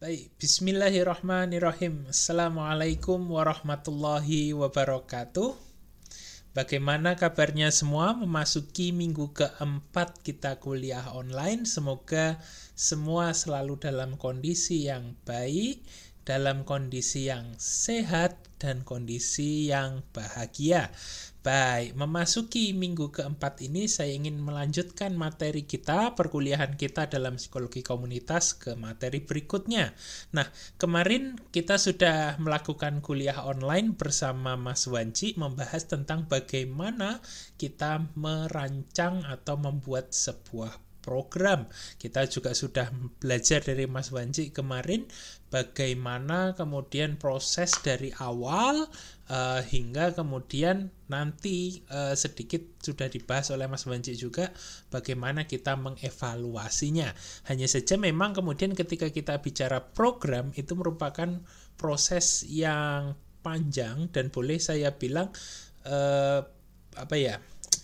[0.00, 2.08] Baik, bismillahirrahmanirrahim.
[2.08, 5.52] Assalamualaikum warahmatullahi wabarakatuh.
[6.56, 11.68] Bagaimana kabarnya semua memasuki minggu keempat kita kuliah online?
[11.68, 12.40] Semoga
[12.72, 15.84] semua selalu dalam kondisi yang baik,
[16.24, 20.88] dalam kondisi yang sehat, dan kondisi yang bahagia.
[21.40, 28.52] Baik, memasuki minggu keempat ini saya ingin melanjutkan materi kita, perkuliahan kita dalam psikologi komunitas
[28.60, 29.96] ke materi berikutnya.
[30.36, 30.44] Nah,
[30.76, 37.24] kemarin kita sudah melakukan kuliah online bersama Mas Wanci membahas tentang bagaimana
[37.56, 41.66] kita merancang atau membuat sebuah program.
[41.96, 45.08] Kita juga sudah belajar dari Mas Wanci kemarin
[45.50, 48.86] bagaimana kemudian proses dari awal
[49.30, 54.50] uh, hingga kemudian nanti uh, sedikit sudah dibahas oleh Mas Wanci juga
[54.90, 57.14] bagaimana kita mengevaluasinya.
[57.46, 61.40] Hanya saja memang kemudian ketika kita bicara program itu merupakan
[61.78, 65.32] proses yang panjang dan boleh saya bilang
[65.88, 66.44] uh,
[66.98, 67.38] apa ya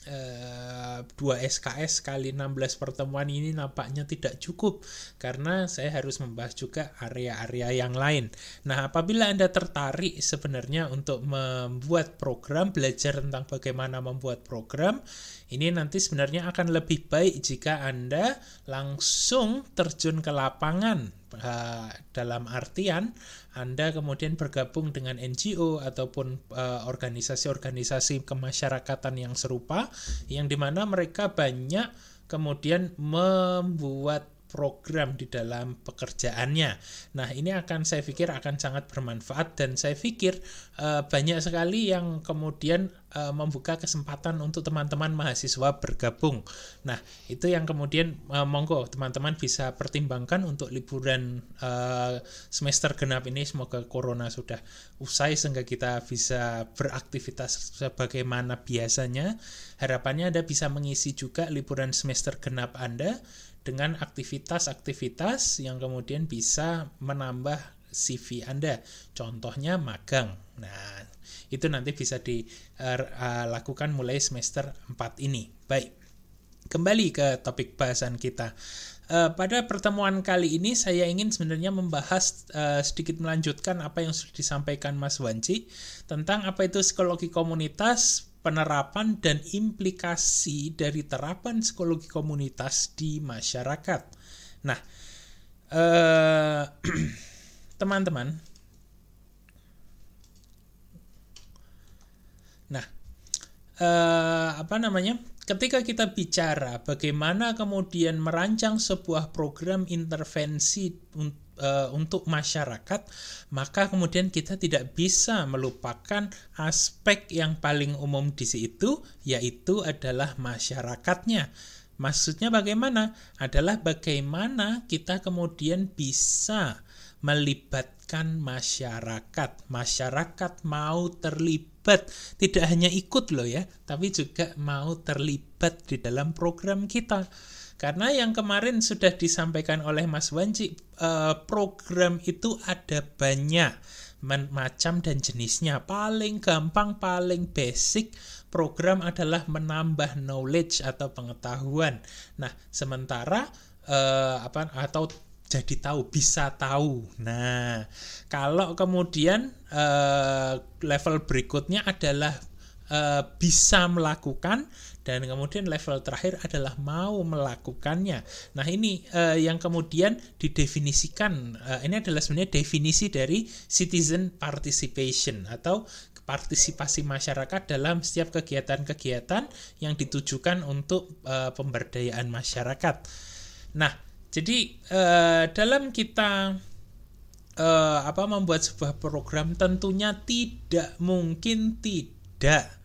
[0.07, 4.87] Eh, dua SKS kali 16 pertemuan ini nampaknya tidak cukup
[5.19, 8.31] karena saya harus membahas juga area-area yang lain.
[8.71, 15.03] Nah, apabila Anda tertarik sebenarnya untuk membuat program, belajar tentang bagaimana membuat program,
[15.51, 18.39] ini nanti sebenarnya akan lebih baik jika Anda
[18.71, 23.11] langsung terjun ke lapangan uh, dalam artian
[23.57, 29.91] anda kemudian bergabung dengan NGO ataupun uh, organisasi-organisasi kemasyarakatan yang serupa
[30.31, 31.89] yang di mana mereka banyak
[32.31, 36.71] kemudian membuat program di dalam pekerjaannya.
[37.19, 40.39] Nah, ini akan saya pikir akan sangat bermanfaat dan saya pikir
[40.79, 46.47] uh, banyak sekali yang kemudian uh, membuka kesempatan untuk teman-teman mahasiswa bergabung.
[46.87, 53.43] Nah, itu yang kemudian uh, monggo teman-teman bisa pertimbangkan untuk liburan uh, semester genap ini
[53.43, 54.63] semoga corona sudah
[55.03, 59.37] usai sehingga kita bisa beraktivitas sebagaimana biasanya.
[59.77, 63.21] Harapannya Anda bisa mengisi juga liburan semester genap Anda
[63.67, 67.59] dengan aktivitas-aktivitas yang kemudian bisa menambah
[67.91, 68.79] CV Anda.
[69.11, 70.39] Contohnya magang.
[70.63, 71.03] Nah,
[71.51, 75.51] itu nanti bisa dilakukan mulai semester 4 ini.
[75.67, 75.91] Baik.
[76.71, 78.55] Kembali ke topik bahasan kita.
[79.07, 84.35] Uh, pada pertemuan kali ini saya ingin sebenarnya membahas uh, sedikit melanjutkan apa yang sudah
[84.35, 85.71] disampaikan Mas Wanci
[86.11, 94.03] tentang apa itu psikologi komunitas, penerapan dan implikasi dari terapan psikologi komunitas di masyarakat.
[94.71, 94.79] Nah,
[95.75, 96.63] eh,
[97.83, 98.39] teman-teman,
[102.71, 102.87] nah,
[103.83, 105.19] eh, apa namanya?
[105.47, 110.91] Ketika kita bicara bagaimana kemudian merancang sebuah program intervensi
[111.61, 113.01] uh, untuk masyarakat,
[113.53, 121.53] maka kemudian kita tidak bisa melupakan aspek yang paling umum di situ, yaitu adalah masyarakatnya.
[121.97, 123.17] Maksudnya bagaimana?
[123.41, 126.85] Adalah bagaimana kita kemudian bisa
[127.25, 129.51] melibatkan masyarakat.
[129.73, 136.85] Masyarakat mau terlibat, tidak hanya ikut loh ya, tapi juga mau terlibat di dalam program
[136.85, 137.25] kita.
[137.77, 143.73] Karena yang kemarin sudah disampaikan oleh Mas Wanci, eh, program itu ada banyak
[144.27, 145.85] macam dan jenisnya.
[145.85, 148.17] Paling gampang, paling basic
[148.51, 152.01] program adalah menambah knowledge atau pengetahuan.
[152.41, 153.47] Nah, sementara
[153.87, 155.07] uh, apa atau
[155.47, 157.07] jadi tahu, bisa tahu.
[157.23, 157.87] Nah,
[158.27, 162.35] kalau kemudian uh, level berikutnya adalah
[163.43, 164.71] bisa melakukan
[165.07, 168.27] dan kemudian level terakhir adalah mau melakukannya.
[168.59, 175.87] Nah, ini uh, yang kemudian didefinisikan uh, ini adalah sebenarnya definisi dari citizen participation atau
[176.27, 179.47] partisipasi masyarakat dalam setiap kegiatan-kegiatan
[179.79, 183.07] yang ditujukan untuk uh, pemberdayaan masyarakat.
[183.79, 183.95] Nah,
[184.35, 186.59] jadi uh, dalam kita
[187.57, 192.76] uh, apa membuat sebuah program tentunya tidak mungkin tidak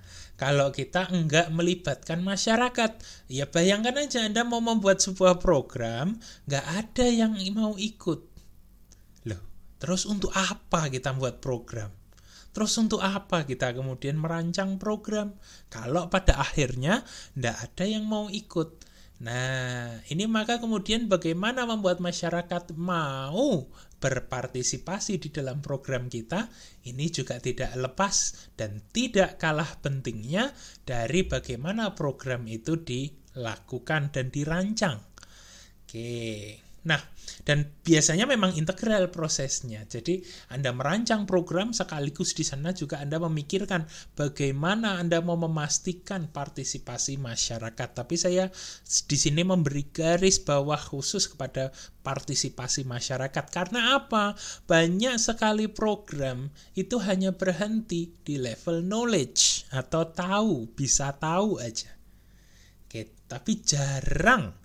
[0.41, 2.97] kalau kita enggak melibatkan masyarakat.
[3.29, 6.17] Ya bayangkan aja Anda mau membuat sebuah program,
[6.49, 8.25] enggak ada yang mau ikut.
[9.29, 9.41] Loh,
[9.77, 11.93] terus untuk apa kita membuat program?
[12.57, 15.37] Terus untuk apa kita kemudian merancang program?
[15.69, 17.05] Kalau pada akhirnya
[17.37, 18.80] enggak ada yang mau ikut.
[19.21, 23.69] Nah, ini maka kemudian bagaimana membuat masyarakat mau
[24.01, 26.49] berpartisipasi di dalam program kita
[26.89, 30.49] ini juga tidak lepas dan tidak kalah pentingnya
[30.81, 34.97] dari bagaimana program itu dilakukan dan dirancang.
[35.85, 36.97] Oke, Nah,
[37.43, 39.83] dan biasanya memang integral prosesnya.
[39.87, 40.21] Jadi
[40.53, 47.89] Anda merancang program sekaligus di sana juga Anda memikirkan bagaimana Anda mau memastikan partisipasi masyarakat.
[47.91, 48.47] Tapi saya
[48.85, 53.45] di sini memberi garis bawah khusus kepada partisipasi masyarakat.
[53.49, 54.37] Karena apa?
[54.65, 61.93] Banyak sekali program itu hanya berhenti di level knowledge atau tahu, bisa tahu aja.
[62.85, 64.60] Oke, tapi jarang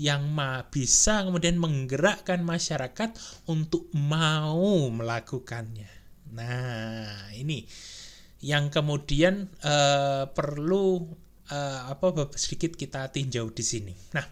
[0.00, 3.12] yang ma bisa kemudian menggerakkan masyarakat
[3.52, 5.92] untuk mau melakukannya.
[6.32, 7.68] Nah, ini
[8.40, 11.04] yang kemudian uh, perlu
[11.52, 13.92] uh, apa sedikit kita tinjau di sini.
[14.16, 14.24] Nah,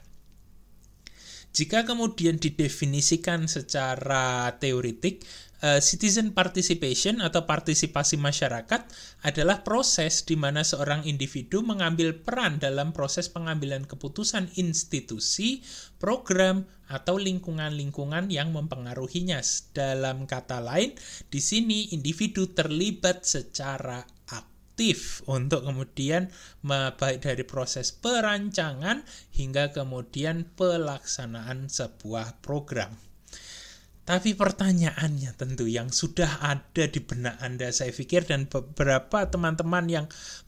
[1.53, 5.21] jika kemudian didefinisikan secara teoritik,
[5.63, 8.87] uh, citizen participation atau partisipasi masyarakat
[9.25, 15.63] adalah proses di mana seorang individu mengambil peran dalam proses pengambilan keputusan institusi,
[15.99, 19.45] program, atau lingkungan-lingkungan yang mempengaruhinya.
[19.77, 20.97] Dalam kata lain,
[21.29, 24.03] di sini individu terlibat secara
[24.79, 26.33] aktif untuk kemudian
[26.65, 29.05] baik dari proses perancangan
[29.35, 33.08] hingga kemudian pelaksanaan sebuah program.
[34.09, 40.07] Tapi pertanyaannya tentu yang sudah ada di benak Anda saya pikir dan beberapa teman-teman yang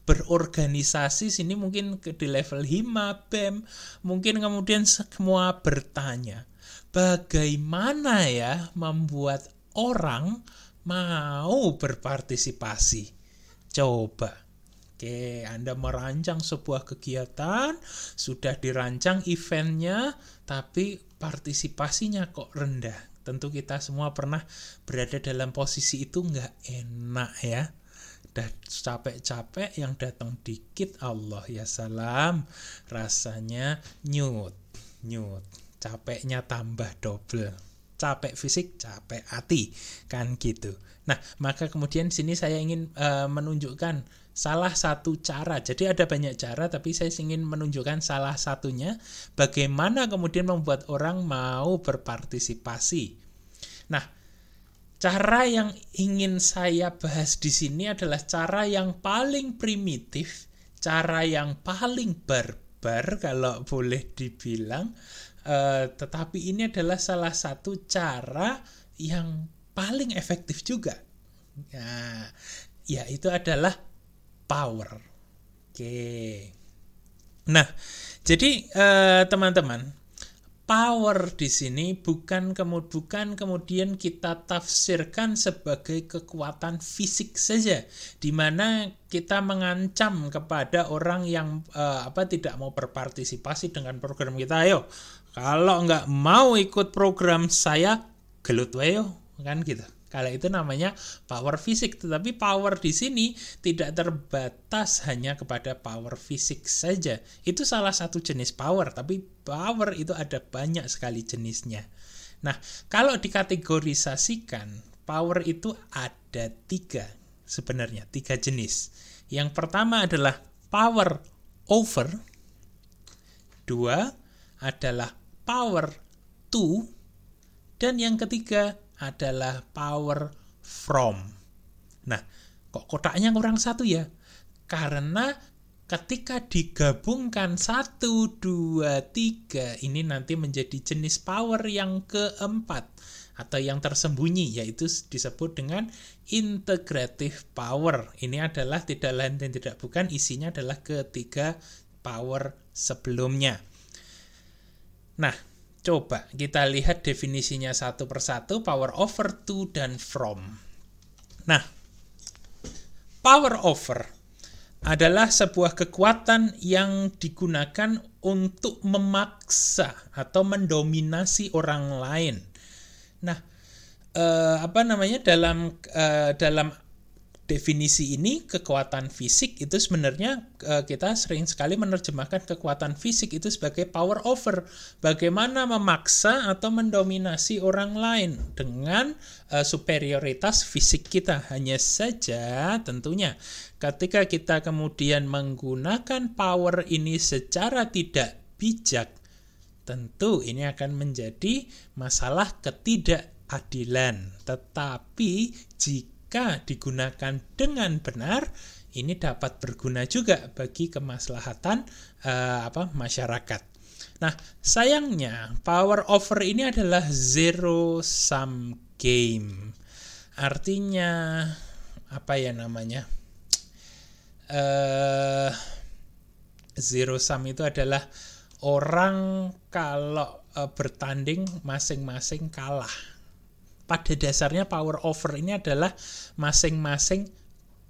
[0.09, 3.61] berorganisasi sini mungkin di level HIMA, BEM,
[4.01, 6.49] mungkin kemudian semua bertanya,
[6.89, 9.45] bagaimana ya membuat
[9.77, 10.41] orang
[10.81, 13.13] mau berpartisipasi?
[13.69, 14.41] Coba
[15.01, 17.73] Oke, Anda merancang sebuah kegiatan,
[18.17, 20.13] sudah dirancang eventnya,
[20.45, 24.43] tapi partisipasinya kok rendah tentu kita semua pernah
[24.85, 27.63] berada dalam posisi itu nggak enak ya.
[28.31, 32.47] Udah capek-capek yang datang dikit Allah ya salam
[32.87, 34.55] rasanya nyut
[35.05, 35.43] nyut.
[35.81, 37.57] Capeknya tambah double.
[37.97, 39.73] Capek fisik capek hati.
[40.05, 40.77] Kan gitu.
[41.09, 44.05] Nah maka kemudian sini saya ingin uh, menunjukkan
[44.41, 45.61] salah satu cara.
[45.61, 48.97] Jadi ada banyak cara tapi saya ingin menunjukkan salah satunya
[49.37, 53.21] bagaimana kemudian membuat orang mau berpartisipasi.
[53.93, 54.01] Nah,
[54.97, 60.49] cara yang ingin saya bahas di sini adalah cara yang paling primitif,
[60.81, 64.89] cara yang paling barbar kalau boleh dibilang,
[65.45, 68.57] uh, tetapi ini adalah salah satu cara
[68.97, 69.45] yang
[69.77, 70.97] paling efektif juga.
[71.77, 72.25] Nah,
[72.89, 73.90] ya itu adalah
[74.51, 74.99] power.
[75.71, 76.51] Oke.
[77.47, 77.67] Nah,
[78.27, 80.01] jadi eh, teman-teman, uh,
[80.71, 87.83] power di sini bukan kemudian kemudian kita tafsirkan sebagai kekuatan fisik saja
[88.23, 94.63] di mana kita mengancam kepada orang yang uh, apa tidak mau berpartisipasi dengan program kita
[94.63, 94.87] ayo
[95.35, 98.07] kalau nggak mau ikut program saya
[98.39, 99.11] gelut wayo
[99.43, 100.91] kan gitu kalau itu namanya
[101.23, 103.31] power fisik, tetapi power di sini
[103.63, 107.23] tidak terbatas hanya kepada power fisik saja.
[107.47, 111.87] Itu salah satu jenis power, tapi power itu ada banyak sekali jenisnya.
[112.43, 112.59] Nah,
[112.91, 117.07] kalau dikategorisasikan, power itu ada tiga
[117.47, 118.91] sebenarnya, tiga jenis.
[119.31, 121.23] Yang pertama adalah power
[121.71, 122.11] over,
[123.63, 124.11] dua
[124.59, 125.15] adalah
[125.47, 125.87] power
[126.51, 126.83] to,
[127.79, 130.29] dan yang ketiga adalah power
[130.61, 131.17] from.
[132.05, 132.21] Nah,
[132.69, 134.05] kok kotaknya kurang satu ya?
[134.69, 135.33] Karena
[135.89, 142.87] ketika digabungkan satu, dua, tiga, ini nanti menjadi jenis power yang keempat
[143.35, 145.89] atau yang tersembunyi yaitu disebut dengan
[146.31, 148.13] integrative power.
[148.21, 151.57] Ini adalah tidak lain dan tidak bukan isinya adalah ketiga
[152.05, 153.59] power sebelumnya.
[155.19, 155.35] Nah,
[155.81, 160.61] Coba kita lihat definisinya satu persatu, power over to dan from.
[161.49, 161.65] Nah,
[163.25, 164.05] power over
[164.85, 172.35] adalah sebuah kekuatan yang digunakan untuk memaksa atau mendominasi orang lain.
[173.25, 173.37] Nah,
[174.13, 176.69] eh, apa namanya dalam eh, dalam
[177.51, 183.91] definisi ini kekuatan fisik itu sebenarnya uh, kita sering sekali menerjemahkan kekuatan fisik itu sebagai
[183.91, 184.63] power over.
[185.03, 189.11] Bagaimana memaksa atau mendominasi orang lain dengan
[189.51, 191.43] uh, superioritas fisik kita.
[191.51, 193.35] Hanya saja tentunya
[193.83, 199.11] ketika kita kemudian menggunakan power ini secara tidak bijak
[199.83, 201.67] tentu ini akan menjadi
[201.99, 204.39] masalah ketidakadilan.
[204.47, 205.33] Tetapi
[205.75, 208.47] jika jika digunakan dengan benar
[208.95, 211.83] ini dapat berguna juga bagi kemaslahatan
[212.23, 213.59] uh, apa masyarakat.
[214.23, 214.31] Nah,
[214.63, 219.75] sayangnya power over ini adalah zero sum game.
[220.39, 221.43] Artinya
[222.15, 223.03] apa ya namanya?
[224.47, 225.51] Uh,
[226.79, 228.07] zero sum itu adalah
[228.63, 233.10] orang kalau uh, bertanding masing-masing kalah.
[233.91, 235.91] Pada dasarnya power over ini adalah
[236.39, 237.27] masing-masing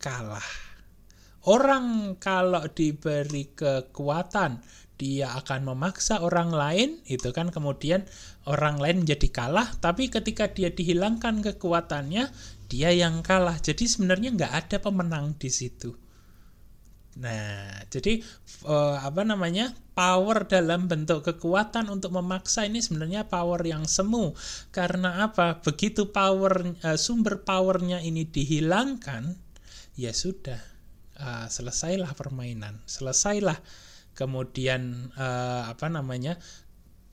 [0.01, 0.41] kalah.
[1.45, 4.65] Orang kalau diberi kekuatan
[4.97, 8.01] dia akan memaksa orang lain, itu kan kemudian
[8.49, 12.33] orang lain menjadi kalah, tapi ketika dia dihilangkan kekuatannya,
[12.65, 13.61] dia yang kalah.
[13.61, 16.00] Jadi sebenarnya nggak ada pemenang di situ.
[17.19, 18.23] Nah, jadi
[18.63, 24.31] uh, apa namanya power dalam bentuk kekuatan untuk memaksa ini sebenarnya power yang semu.
[24.71, 25.59] Karena apa?
[25.59, 29.35] Begitu power uh, sumber powernya ini dihilangkan,
[29.99, 30.59] ya sudah
[31.19, 33.59] uh, selesailah permainan, selesailah
[34.15, 36.39] kemudian uh, apa namanya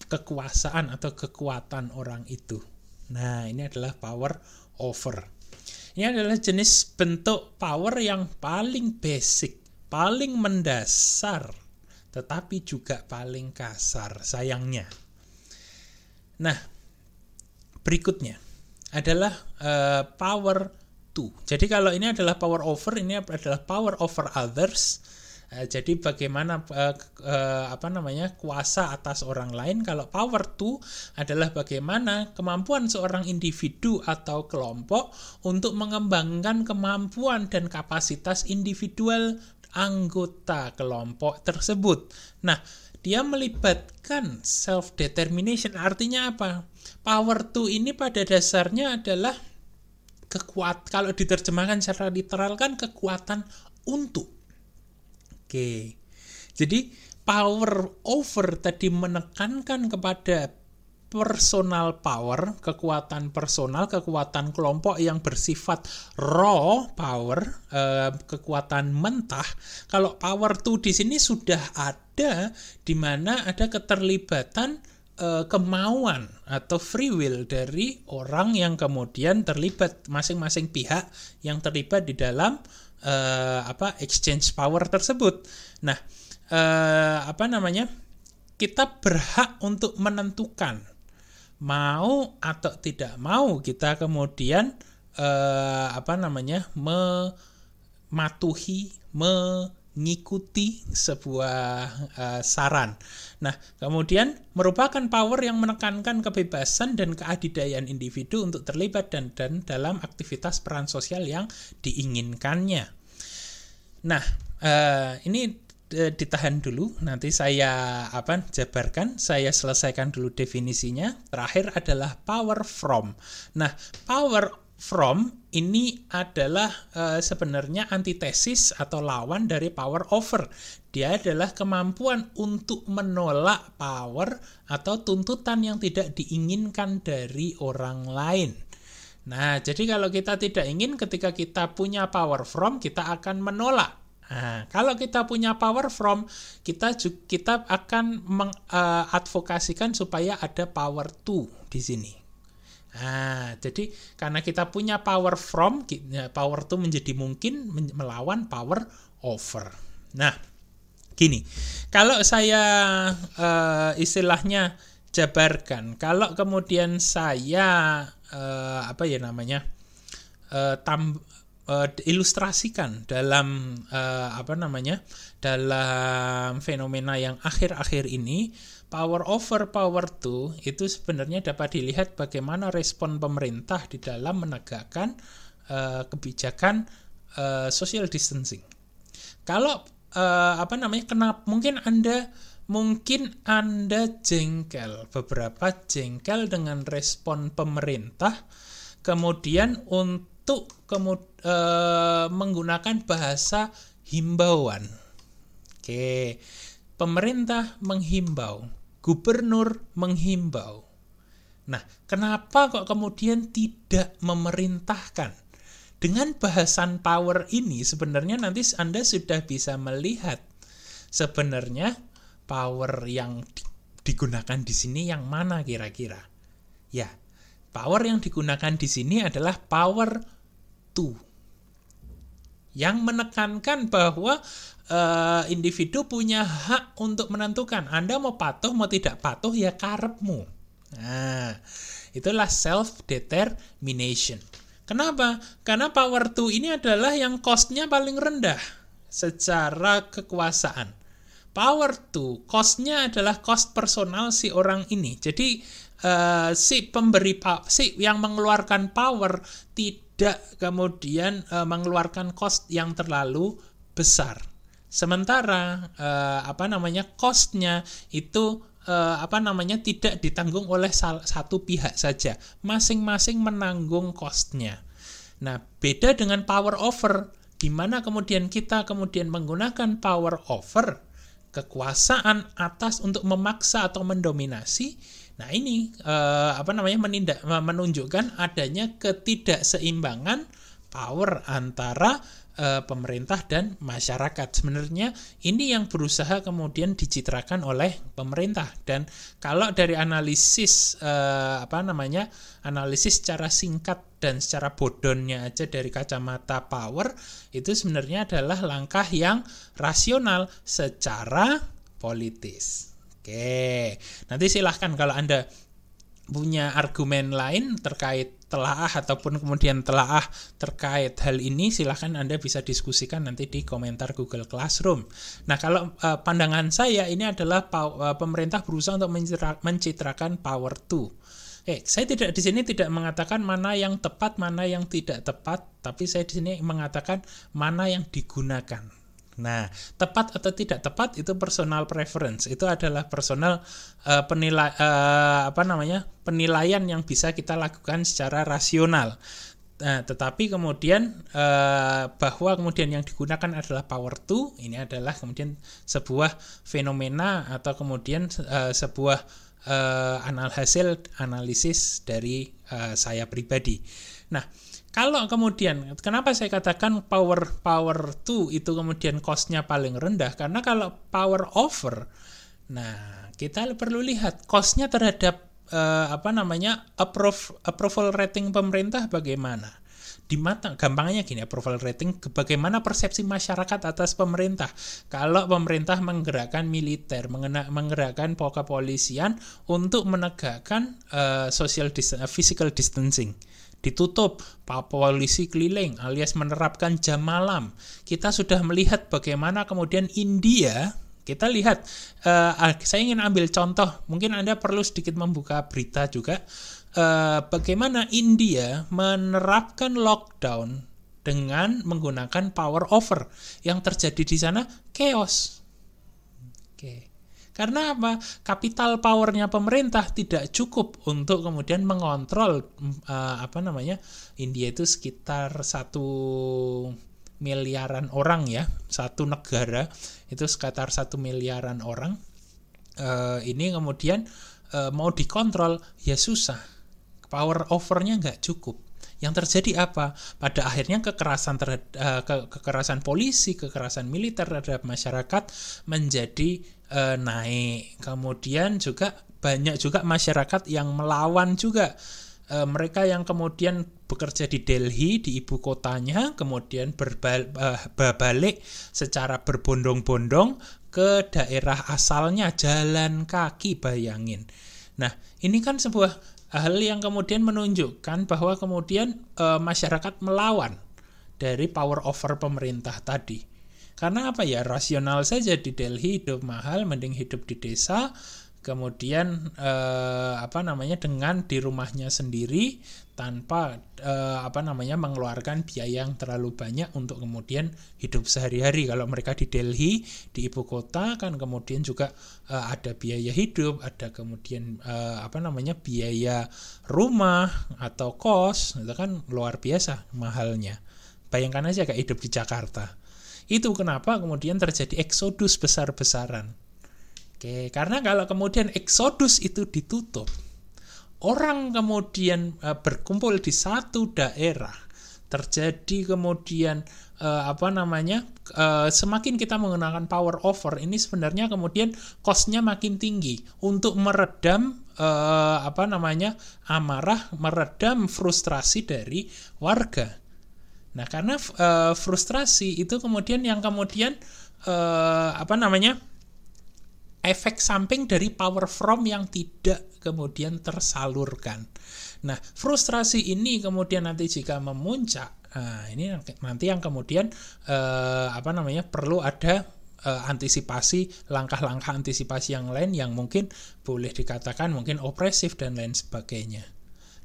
[0.07, 2.62] kekuasaan atau kekuatan orang itu.
[3.11, 4.38] Nah, ini adalah power
[4.78, 5.26] over.
[5.99, 11.68] Ini adalah jenis bentuk power yang paling basic paling mendasar
[12.09, 14.88] tetapi juga paling kasar sayangnya.
[16.40, 16.57] Nah,
[17.85, 18.40] berikutnya
[18.97, 20.73] adalah uh, power
[21.12, 21.28] to.
[21.45, 25.04] Jadi kalau ini adalah power over, ini adalah power over others.
[25.49, 29.85] Uh, jadi bagaimana uh, uh, apa namanya kuasa atas orang lain?
[29.85, 30.80] Kalau power to
[31.21, 35.12] adalah bagaimana kemampuan seorang individu atau kelompok
[35.45, 39.37] untuk mengembangkan kemampuan dan kapasitas individual
[39.78, 42.11] anggota kelompok tersebut.
[42.42, 42.58] Nah,
[42.99, 46.66] dia melibatkan self determination artinya apa?
[47.06, 49.38] Power to ini pada dasarnya adalah
[50.28, 53.47] kekuat kalau diterjemahkan secara literal kan kekuatan
[53.87, 54.28] untuk.
[55.47, 55.94] Oke.
[56.52, 56.90] Jadi
[57.23, 60.57] power over tadi menekankan kepada
[61.08, 65.88] personal power, kekuatan personal, kekuatan kelompok yang bersifat
[66.20, 67.40] raw power,
[67.72, 69.48] eh, kekuatan mentah.
[69.88, 72.52] Kalau power to di sini sudah ada
[72.84, 74.84] di mana ada keterlibatan
[75.18, 81.08] eh, kemauan atau free will dari orang yang kemudian terlibat masing-masing pihak
[81.40, 82.60] yang terlibat di dalam
[83.02, 85.48] eh, apa exchange power tersebut.
[85.88, 85.98] Nah,
[86.52, 87.88] eh, apa namanya?
[88.58, 90.98] Kita berhak untuk menentukan
[91.58, 94.78] mau atau tidak mau kita kemudian
[95.18, 98.14] eh, apa namanya mematuhi
[99.10, 102.94] mengikuti sebuah eh, saran.
[103.42, 109.98] Nah, kemudian merupakan power yang menekankan kebebasan dan keadidayaan individu untuk terlibat dan dan dalam
[109.98, 111.50] aktivitas peran sosial yang
[111.82, 112.86] diinginkannya.
[114.06, 114.22] Nah,
[114.62, 121.16] eh, ini Eh, ditahan dulu nanti saya apa jabarkan saya selesaikan dulu definisinya.
[121.33, 123.16] Terakhir adalah power from.
[123.57, 123.73] Nah
[124.04, 130.45] power from ini adalah e, sebenarnya antitesis atau lawan dari power over.
[130.92, 134.37] Dia adalah kemampuan untuk menolak power
[134.68, 138.52] atau tuntutan yang tidak diinginkan dari orang lain.
[139.28, 143.98] Nah, jadi kalau kita tidak ingin ketika kita punya power from, kita akan menolak
[144.28, 146.28] Nah, kalau kita punya power from,
[146.61, 146.92] kita
[147.25, 152.12] kita akan mengadvokasikan uh, supaya ada power to di sini.
[152.99, 153.88] Nah, jadi
[154.20, 158.85] karena kita punya power from, ya, power to menjadi mungkin melawan power
[159.25, 159.73] over.
[160.12, 160.37] Nah,
[161.16, 161.40] gini,
[161.88, 162.62] kalau saya
[163.16, 164.76] uh, istilahnya
[165.08, 169.64] jabarkan, kalau kemudian saya uh, apa ya namanya
[170.52, 171.16] uh, tam,
[171.68, 175.04] uh, ilustrasikan dalam uh, apa namanya
[175.38, 178.50] dalam fenomena yang akhir-akhir ini
[178.88, 185.14] power over power to itu sebenarnya dapat dilihat bagaimana respon pemerintah di dalam menegakkan
[185.68, 186.88] uh, kebijakan
[187.37, 188.64] uh, social distancing.
[189.44, 189.84] Kalau
[190.16, 192.32] uh, apa namanya kenapa mungkin anda
[192.68, 198.44] mungkin anda jengkel beberapa jengkel dengan respon pemerintah
[199.00, 201.54] kemudian untuk untuk kemud, e,
[202.30, 203.71] menggunakan bahasa
[204.07, 204.87] himbauan.
[205.78, 206.38] Oke,
[207.00, 208.68] pemerintah menghimbau,
[209.00, 210.85] gubernur menghimbau.
[211.68, 215.37] Nah, kenapa kok kemudian tidak memerintahkan?
[215.99, 220.38] Dengan bahasan power ini sebenarnya nanti Anda sudah bisa melihat
[221.11, 221.99] sebenarnya
[222.47, 223.42] power yang
[224.07, 226.23] digunakan di sini yang mana kira-kira.
[226.95, 227.11] Ya,
[227.75, 230.38] power yang digunakan di sini adalah power
[230.99, 231.14] itu
[232.78, 234.38] yang menekankan bahwa
[234.87, 240.47] uh, individu punya hak untuk menentukan Anda mau patuh mau tidak patuh ya karepmu.
[240.94, 241.58] Nah,
[242.14, 244.38] itulah self determination.
[244.87, 245.42] Kenapa?
[245.66, 248.62] Karena power to ini adalah yang costnya paling rendah
[249.11, 250.94] secara kekuasaan.
[251.52, 255.18] Power to costnya adalah cost personal si orang ini.
[255.18, 255.61] Jadi
[256.06, 259.42] uh, si pemberi si yang mengeluarkan power
[259.75, 260.07] tidak
[260.58, 263.54] kemudian uh, mengeluarkan cost yang terlalu
[263.94, 264.42] besar.
[264.88, 272.40] Sementara uh, apa namanya costnya itu uh, apa namanya tidak ditanggung oleh satu pihak saja,
[272.64, 274.80] masing-masing menanggung costnya.
[275.38, 281.04] Nah, beda dengan power over, di mana kemudian kita kemudian menggunakan power over
[281.52, 284.98] kekuasaan atas untuk memaksa atau mendominasi.
[285.38, 290.50] Nah, ini uh, apa namanya menindak menunjukkan adanya ketidakseimbangan
[290.90, 292.18] power antara
[292.59, 294.49] uh, pemerintah dan masyarakat.
[294.50, 295.14] Sebenarnya
[295.47, 299.07] ini yang berusaha kemudian dicitrakan oleh pemerintah dan
[299.38, 302.26] kalau dari analisis uh, apa namanya
[302.66, 307.14] analisis secara singkat dan secara bodonnya aja dari kacamata power
[307.54, 309.47] itu sebenarnya adalah langkah yang
[309.78, 311.62] rasional secara
[312.02, 312.98] politis.
[313.28, 314.00] Oke,
[314.32, 315.44] nanti silahkan kalau anda
[316.32, 320.25] punya argumen lain terkait telaah ataupun kemudian telaah
[320.56, 325.04] terkait hal ini silahkan Anda bisa diskusikan nanti di komentar Google Classroom.
[325.44, 331.12] Nah kalau uh, pandangan saya ini adalah uh, pemerintah berusaha untuk mencitra, mencitrakan power to.
[331.68, 336.08] Eh, saya tidak di sini tidak mengatakan mana yang tepat, mana yang tidak tepat, tapi
[336.08, 337.20] saya di sini mengatakan
[337.52, 338.98] mana yang digunakan.
[339.38, 342.50] Nah, tepat atau tidak tepat itu personal preference.
[342.50, 343.62] Itu adalah personal
[344.04, 346.04] uh, penilai uh, apa namanya?
[346.26, 349.16] penilaian yang bisa kita lakukan secara rasional.
[349.78, 355.54] Nah, tetapi kemudian uh, bahwa kemudian yang digunakan adalah power to, ini adalah kemudian
[355.87, 356.35] sebuah
[356.66, 359.23] fenomena atau kemudian uh, sebuah
[359.71, 360.50] uh, anal
[361.23, 363.78] analisis dari uh, saya pribadi.
[364.35, 364.42] Nah,
[364.99, 370.34] kalau kemudian, kenapa saya katakan power power to itu kemudian costnya paling rendah?
[370.34, 372.11] Karena kalau power over,
[372.67, 379.71] nah kita perlu lihat costnya terhadap uh, apa namanya approve, approval rating pemerintah bagaimana.
[380.26, 384.69] Di mata gampangnya gini approval rating bagaimana persepsi masyarakat atas pemerintah
[385.06, 389.39] kalau pemerintah menggerakkan militer mengena, menggerakkan kepolisian
[389.71, 393.39] untuk menegakkan uh, social dis physical distancing
[393.78, 397.73] ditutup, polisi keliling alias menerapkan jam malam.
[398.02, 401.84] Kita sudah melihat bagaimana kemudian India kita lihat,
[402.25, 406.41] uh, saya ingin ambil contoh, mungkin Anda perlu sedikit membuka berita juga,
[406.97, 410.88] uh, bagaimana India menerapkan lockdown
[411.21, 413.28] dengan menggunakan power over.
[413.60, 414.64] Yang terjadi di sana
[414.97, 415.57] chaos.
[417.58, 418.23] Karena apa?
[418.47, 422.71] Kapital powernya pemerintah tidak cukup untuk kemudian mengontrol
[423.10, 423.99] uh, apa namanya
[424.38, 426.06] India itu sekitar satu
[427.42, 429.90] miliaran orang ya satu negara
[430.30, 432.18] itu sekitar satu miliaran orang
[432.99, 434.26] uh, ini kemudian
[434.75, 436.58] uh, mau dikontrol ya susah
[437.30, 438.78] power overnya nggak cukup
[439.18, 440.14] yang terjadi apa?
[440.38, 441.90] Pada akhirnya kekerasan terhadap
[442.23, 445.50] ke, kekerasan polisi, kekerasan militer terhadap masyarakat
[445.90, 448.00] menjadi uh, naik.
[448.00, 451.94] Kemudian juga banyak juga masyarakat yang melawan juga.
[452.48, 460.56] Uh, mereka yang kemudian bekerja di Delhi di ibu kotanya kemudian berbalik secara berbondong-bondong
[460.88, 464.48] ke daerah asalnya jalan kaki bayangin.
[464.96, 465.12] Nah,
[465.44, 466.16] ini kan sebuah
[466.56, 470.80] hal yang kemudian menunjukkan bahwa kemudian e, masyarakat melawan
[471.36, 473.44] dari power over pemerintah tadi.
[473.99, 474.63] Karena apa ya?
[474.63, 478.15] Rasional saja di Delhi hidup mahal, mending hidup di desa
[478.58, 482.82] kemudian eh, apa namanya dengan di rumahnya sendiri
[483.15, 488.84] tanpa eh, apa namanya mengeluarkan biaya yang terlalu banyak untuk kemudian hidup sehari-hari.
[488.84, 492.11] Kalau mereka di Delhi di ibu kota kan kemudian juga
[492.50, 496.45] eh, ada biaya hidup ada kemudian eh, apa namanya biaya
[496.91, 497.49] rumah
[497.80, 500.82] atau kos itu kan luar biasa mahalnya.
[501.32, 502.98] Bayangkan aja kayak hidup di Jakarta
[503.49, 506.52] itu kenapa kemudian terjadi eksodus besar-besaran.
[507.39, 510.28] Oke, karena kalau kemudian eksodus itu ditutup,
[511.25, 514.75] orang kemudian uh, berkumpul di satu daerah,
[515.32, 516.84] terjadi kemudian
[517.23, 518.26] uh, apa namanya
[518.58, 521.95] uh, semakin kita menggunakan power over ini sebenarnya kemudian
[522.26, 523.41] costnya makin tinggi.
[523.65, 526.34] Untuk meredam apa namanya
[526.67, 529.30] amarah meredam frustrasi dari
[529.63, 530.18] warga
[530.99, 534.19] nah karena uh, frustrasi itu kemudian yang kemudian
[534.67, 535.95] uh, apa namanya
[537.23, 541.67] efek samping dari power from yang tidak kemudian tersalurkan.
[542.26, 547.30] Nah, frustrasi ini kemudian nanti jika memuncak, nah ini nanti yang kemudian
[547.71, 553.50] uh, apa namanya perlu ada antisipasi langkah-langkah antisipasi yang lain yang mungkin
[553.82, 556.63] boleh dikatakan mungkin opresif dan lain sebagainya.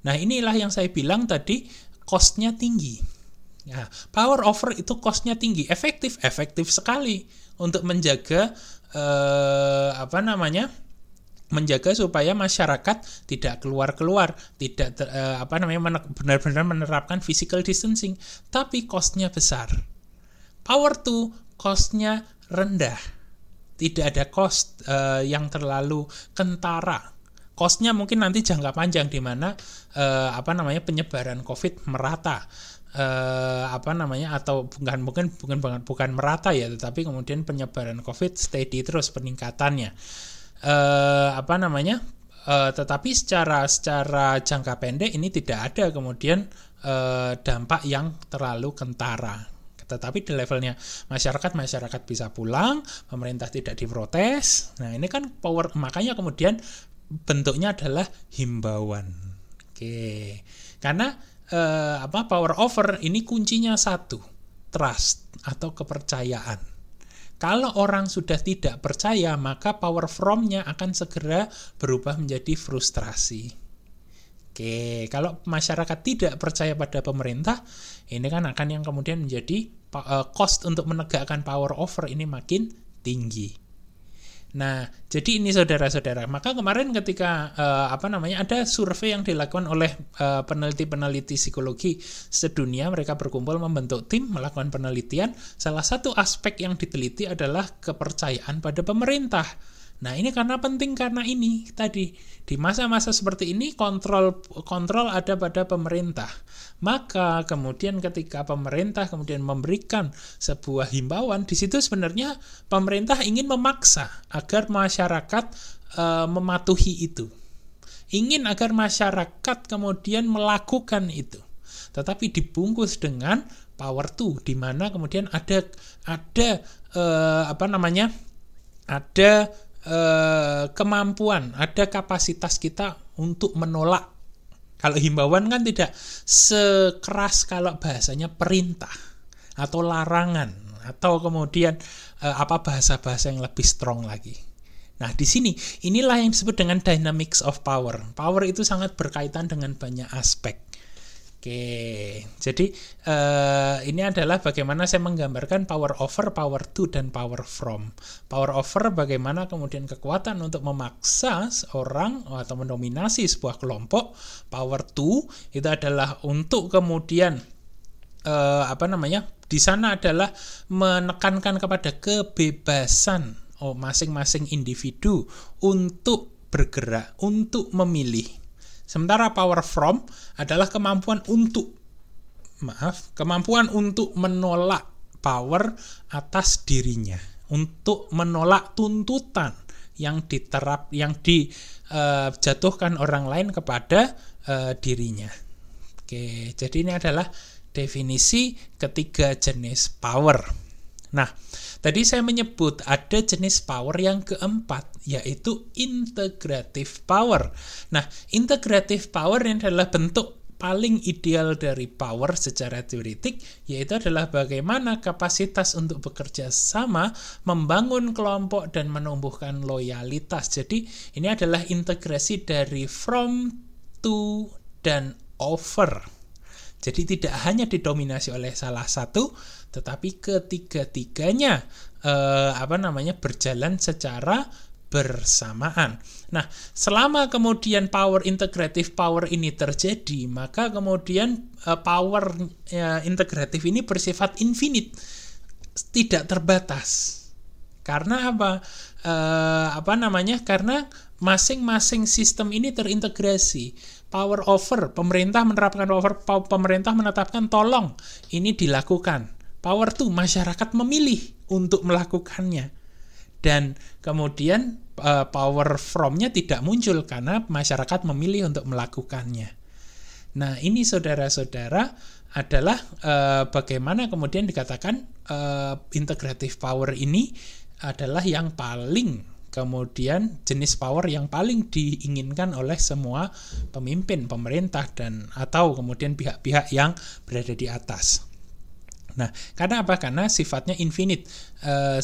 [0.04, 1.70] Nah, inilah yang saya bilang tadi
[2.04, 3.23] costnya tinggi.
[3.64, 7.24] Nah, power over itu costnya tinggi, efektif, efektif sekali
[7.64, 8.52] untuk menjaga
[8.92, 10.68] eh, apa namanya?
[11.54, 18.20] Menjaga supaya masyarakat tidak keluar-keluar, tidak ter, eh, apa namanya benar-benar menerapkan physical distancing,
[18.52, 19.70] tapi costnya besar.
[20.66, 22.98] Power to costnya rendah,
[23.80, 26.04] tidak ada cost eh, yang terlalu
[26.36, 27.14] kentara.
[27.54, 29.54] Costnya mungkin nanti jangka panjang di mana
[29.94, 32.50] eh, apa namanya penyebaran COVID merata
[32.94, 38.86] eh, apa namanya atau bukan mungkin bukan bukan merata ya tetapi kemudian penyebaran COVID steady
[38.86, 39.90] terus peningkatannya.
[40.64, 42.00] Eh, apa namanya
[42.48, 46.46] eh, tetapi secara secara jangka pendek ini tidak ada kemudian
[46.86, 49.54] eh, dampak yang terlalu kentara.
[49.84, 50.74] Tetapi di levelnya
[51.12, 54.74] masyarakat masyarakat bisa pulang pemerintah tidak diprotes.
[54.80, 56.58] Nah ini kan power makanya kemudian
[57.28, 59.12] bentuknya adalah himbauan.
[59.70, 60.42] Oke.
[60.80, 61.14] Karena
[61.54, 64.18] eh, apa power over ini kuncinya satu,
[64.74, 66.74] trust atau kepercayaan.
[67.38, 73.52] Kalau orang sudah tidak percaya, maka power from-nya akan segera berubah menjadi frustrasi.
[74.54, 77.66] Oke, kalau masyarakat tidak percaya pada pemerintah,
[78.14, 82.70] ini kan akan yang kemudian menjadi eh, cost untuk menegakkan power over ini makin
[83.04, 83.63] tinggi.
[84.54, 86.30] Nah, jadi ini saudara-saudara.
[86.30, 89.90] Maka kemarin ketika uh, apa namanya ada survei yang dilakukan oleh
[90.22, 91.98] uh, peneliti-peneliti psikologi
[92.30, 95.34] sedunia, mereka berkumpul membentuk tim melakukan penelitian.
[95.34, 99.46] Salah satu aspek yang diteliti adalah kepercayaan pada pemerintah.
[100.04, 102.12] Nah, ini karena penting karena ini tadi
[102.44, 106.28] di masa-masa seperti ini kontrol kontrol ada pada pemerintah.
[106.84, 110.12] Maka kemudian ketika pemerintah kemudian memberikan
[110.44, 112.36] sebuah himbauan di situ sebenarnya
[112.68, 115.46] pemerintah ingin memaksa agar masyarakat
[115.96, 117.32] e, mematuhi itu.
[118.12, 121.40] Ingin agar masyarakat kemudian melakukan itu.
[121.96, 123.48] Tetapi dibungkus dengan
[123.80, 125.64] power to di mana kemudian ada
[126.04, 126.60] ada
[126.92, 127.04] e,
[127.48, 128.12] apa namanya?
[128.88, 129.48] ada
[129.88, 134.10] eh, kemampuan, ada kapasitas kita untuk menolak.
[134.80, 135.96] Kalau himbauan kan tidak
[136.28, 138.92] sekeras kalau bahasanya perintah
[139.56, 140.52] atau larangan
[140.84, 141.80] atau kemudian
[142.24, 144.36] eh, apa bahasa-bahasa yang lebih strong lagi.
[145.04, 145.52] Nah, di sini
[145.84, 148.00] inilah yang disebut dengan dynamics of power.
[148.16, 150.63] Power itu sangat berkaitan dengan banyak aspek.
[151.44, 152.72] Oke, jadi
[153.04, 157.92] uh, ini adalah bagaimana saya menggambarkan power over, power to, dan power from.
[158.32, 164.16] Power over bagaimana kemudian kekuatan untuk memaksa seorang atau mendominasi sebuah kelompok.
[164.48, 167.36] Power to itu adalah untuk kemudian
[168.24, 169.28] uh, apa namanya?
[169.44, 170.32] Di sana adalah
[170.72, 175.28] menekankan kepada kebebasan oh masing-masing individu
[175.60, 178.43] untuk bergerak, untuk memilih
[178.84, 180.04] Sementara power from
[180.38, 181.74] adalah kemampuan untuk
[182.64, 184.88] maaf, kemampuan untuk menolak
[185.24, 185.76] power
[186.12, 187.20] atas dirinya,
[187.52, 189.56] untuk menolak tuntutan
[190.00, 194.16] yang diterap yang dijatuhkan uh, orang lain kepada
[194.50, 195.30] uh, dirinya.
[196.04, 197.28] Oke, jadi ini adalah
[197.74, 200.63] definisi ketiga jenis power.
[201.14, 201.30] Nah,
[201.84, 207.52] Tadi saya menyebut ada jenis power yang keempat, yaitu integrative power.
[207.92, 215.04] Nah, integrative power ini adalah bentuk paling ideal dari power secara teoritik yaitu adalah bagaimana
[215.04, 217.12] kapasitas untuk bekerja sama,
[217.44, 220.56] membangun kelompok dan menumbuhkan loyalitas.
[220.56, 220.88] Jadi
[221.20, 223.52] ini adalah integrasi dari from,
[224.00, 224.48] to,
[224.80, 226.00] dan over.
[226.80, 229.36] Jadi tidak hanya didominasi oleh salah satu,
[229.74, 231.66] tetapi ketiga-tiganya
[232.06, 234.46] eh, apa namanya berjalan secara
[234.94, 235.98] bersamaan.
[236.30, 236.46] Nah,
[236.78, 242.30] selama kemudian power integratif power ini terjadi, maka kemudian uh, power
[242.70, 244.94] uh, integratif ini bersifat infinite,
[245.90, 247.18] tidak terbatas.
[247.82, 248.62] Karena apa?
[249.02, 250.46] Uh, apa namanya?
[250.46, 250.86] Karena
[251.18, 253.74] masing-masing sistem ini terintegrasi
[254.14, 257.98] power over pemerintah menerapkan over pemerintah menetapkan tolong
[258.30, 262.70] ini dilakukan power to masyarakat memilih untuk melakukannya
[263.40, 269.64] dan kemudian uh, power from-nya tidak muncul karena masyarakat memilih untuk melakukannya
[270.34, 271.94] Nah, ini saudara-saudara
[272.34, 277.30] adalah uh, bagaimana kemudian dikatakan uh, integrative power ini
[277.86, 279.22] adalah yang paling
[279.54, 283.30] kemudian jenis power yang paling diinginkan oleh semua
[283.70, 286.98] pemimpin pemerintah dan atau kemudian pihak-pihak yang
[287.30, 288.33] berada di atas.
[289.20, 290.02] Nah, karena apa?
[290.02, 291.30] Karena sifatnya infinite
[291.66, 292.02] uh,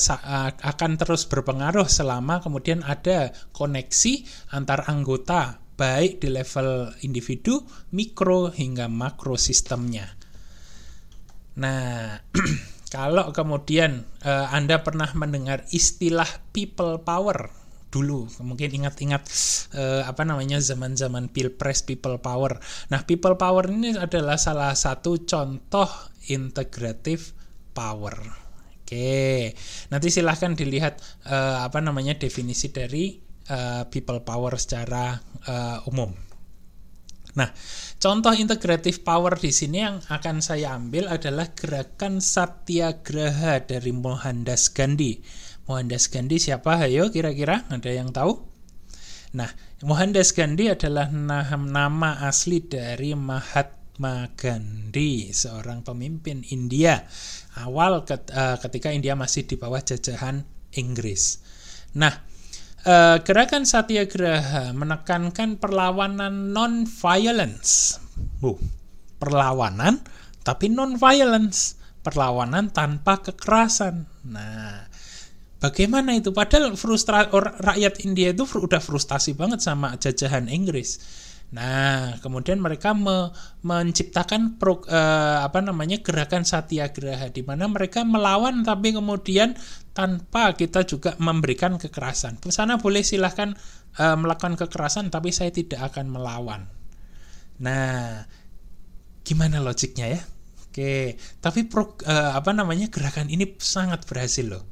[0.62, 7.64] akan terus berpengaruh selama kemudian ada koneksi antar anggota baik di level individu,
[7.96, 10.12] mikro hingga makro sistemnya.
[11.56, 12.20] Nah,
[12.96, 19.26] kalau kemudian uh, Anda pernah mendengar istilah people power dulu mungkin ingat-ingat
[19.74, 22.62] uh, apa namanya zaman-zaman pilpres people power.
[22.94, 25.90] Nah, people power ini adalah salah satu contoh
[26.30, 27.34] integrative
[27.74, 28.16] power.
[28.90, 29.54] Oke,
[29.94, 30.98] nanti silahkan dilihat
[31.30, 33.22] uh, apa namanya definisi dari
[33.54, 35.14] uh, people power secara
[35.46, 36.10] uh, umum.
[37.38, 37.54] Nah,
[38.02, 45.22] contoh integrative power di sini yang akan saya ambil adalah gerakan Satyagraha dari Mohandas Gandhi.
[45.70, 46.82] Mohandas Gandhi siapa?
[46.82, 48.42] Ayo kira-kira ada yang tahu?
[49.38, 49.54] Nah,
[49.86, 57.04] Mohandas Gandhi adalah nama asli dari Mahatma Mahatma Gandhi, seorang pemimpin India
[57.60, 60.40] awal eh, ketika India masih di bawah jajahan
[60.80, 61.44] Inggris.
[62.00, 62.14] Nah,
[62.88, 68.00] uh, gerakan Satyagraha menekankan perlawanan non-violence.
[68.40, 68.56] Uh,
[69.20, 70.00] perlawanan
[70.48, 74.08] tapi non-violence, perlawanan tanpa kekerasan.
[74.32, 74.88] Nah,
[75.60, 76.32] bagaimana itu?
[76.32, 77.28] Padahal frustra
[77.60, 83.34] rakyat India itu udah frustasi banget sama jajahan Inggris Nah, kemudian mereka me
[83.66, 89.58] menciptakan pro, uh, apa namanya gerakan satyagraha di mana mereka melawan tapi kemudian
[89.98, 92.38] tanpa kita juga memberikan kekerasan.
[92.54, 93.58] Sana boleh silahkan
[93.98, 96.70] uh, melakukan kekerasan tapi saya tidak akan melawan.
[97.66, 98.30] Nah,
[99.26, 100.22] gimana logiknya ya?
[100.70, 104.70] Oke, tapi pro, uh, apa namanya gerakan ini sangat berhasil loh.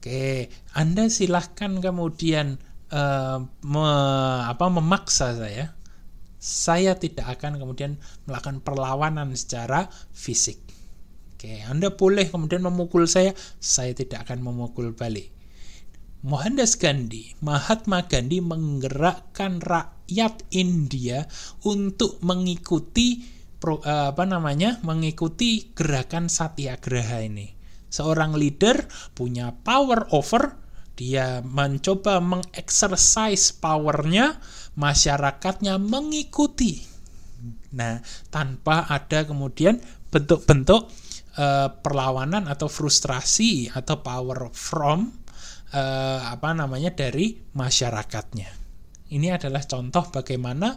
[0.00, 2.56] Oke, Anda silahkan kemudian
[2.88, 3.88] uh, me,
[4.48, 5.76] apa memaksa saya
[6.40, 10.56] saya tidak akan kemudian melakukan perlawanan secara fisik.
[11.36, 15.28] Oke, Anda boleh kemudian memukul saya, saya tidak akan memukul balik.
[16.20, 21.24] Mohandas Gandhi, Mahatma Gandhi menggerakkan rakyat India
[21.64, 23.24] untuk mengikuti
[23.56, 24.80] pro, eh, apa namanya?
[24.84, 27.56] mengikuti gerakan satyagraha ini.
[27.88, 28.84] Seorang leader
[29.16, 30.60] punya power over
[31.00, 34.36] dia mencoba mengexercise powernya
[34.76, 36.82] masyarakatnya mengikuti.
[37.74, 39.78] Nah, tanpa ada kemudian
[40.10, 40.90] bentuk-bentuk
[41.38, 45.14] uh, perlawanan atau frustrasi atau power from
[45.74, 48.50] uh, apa namanya dari masyarakatnya.
[49.10, 50.74] Ini adalah contoh bagaimana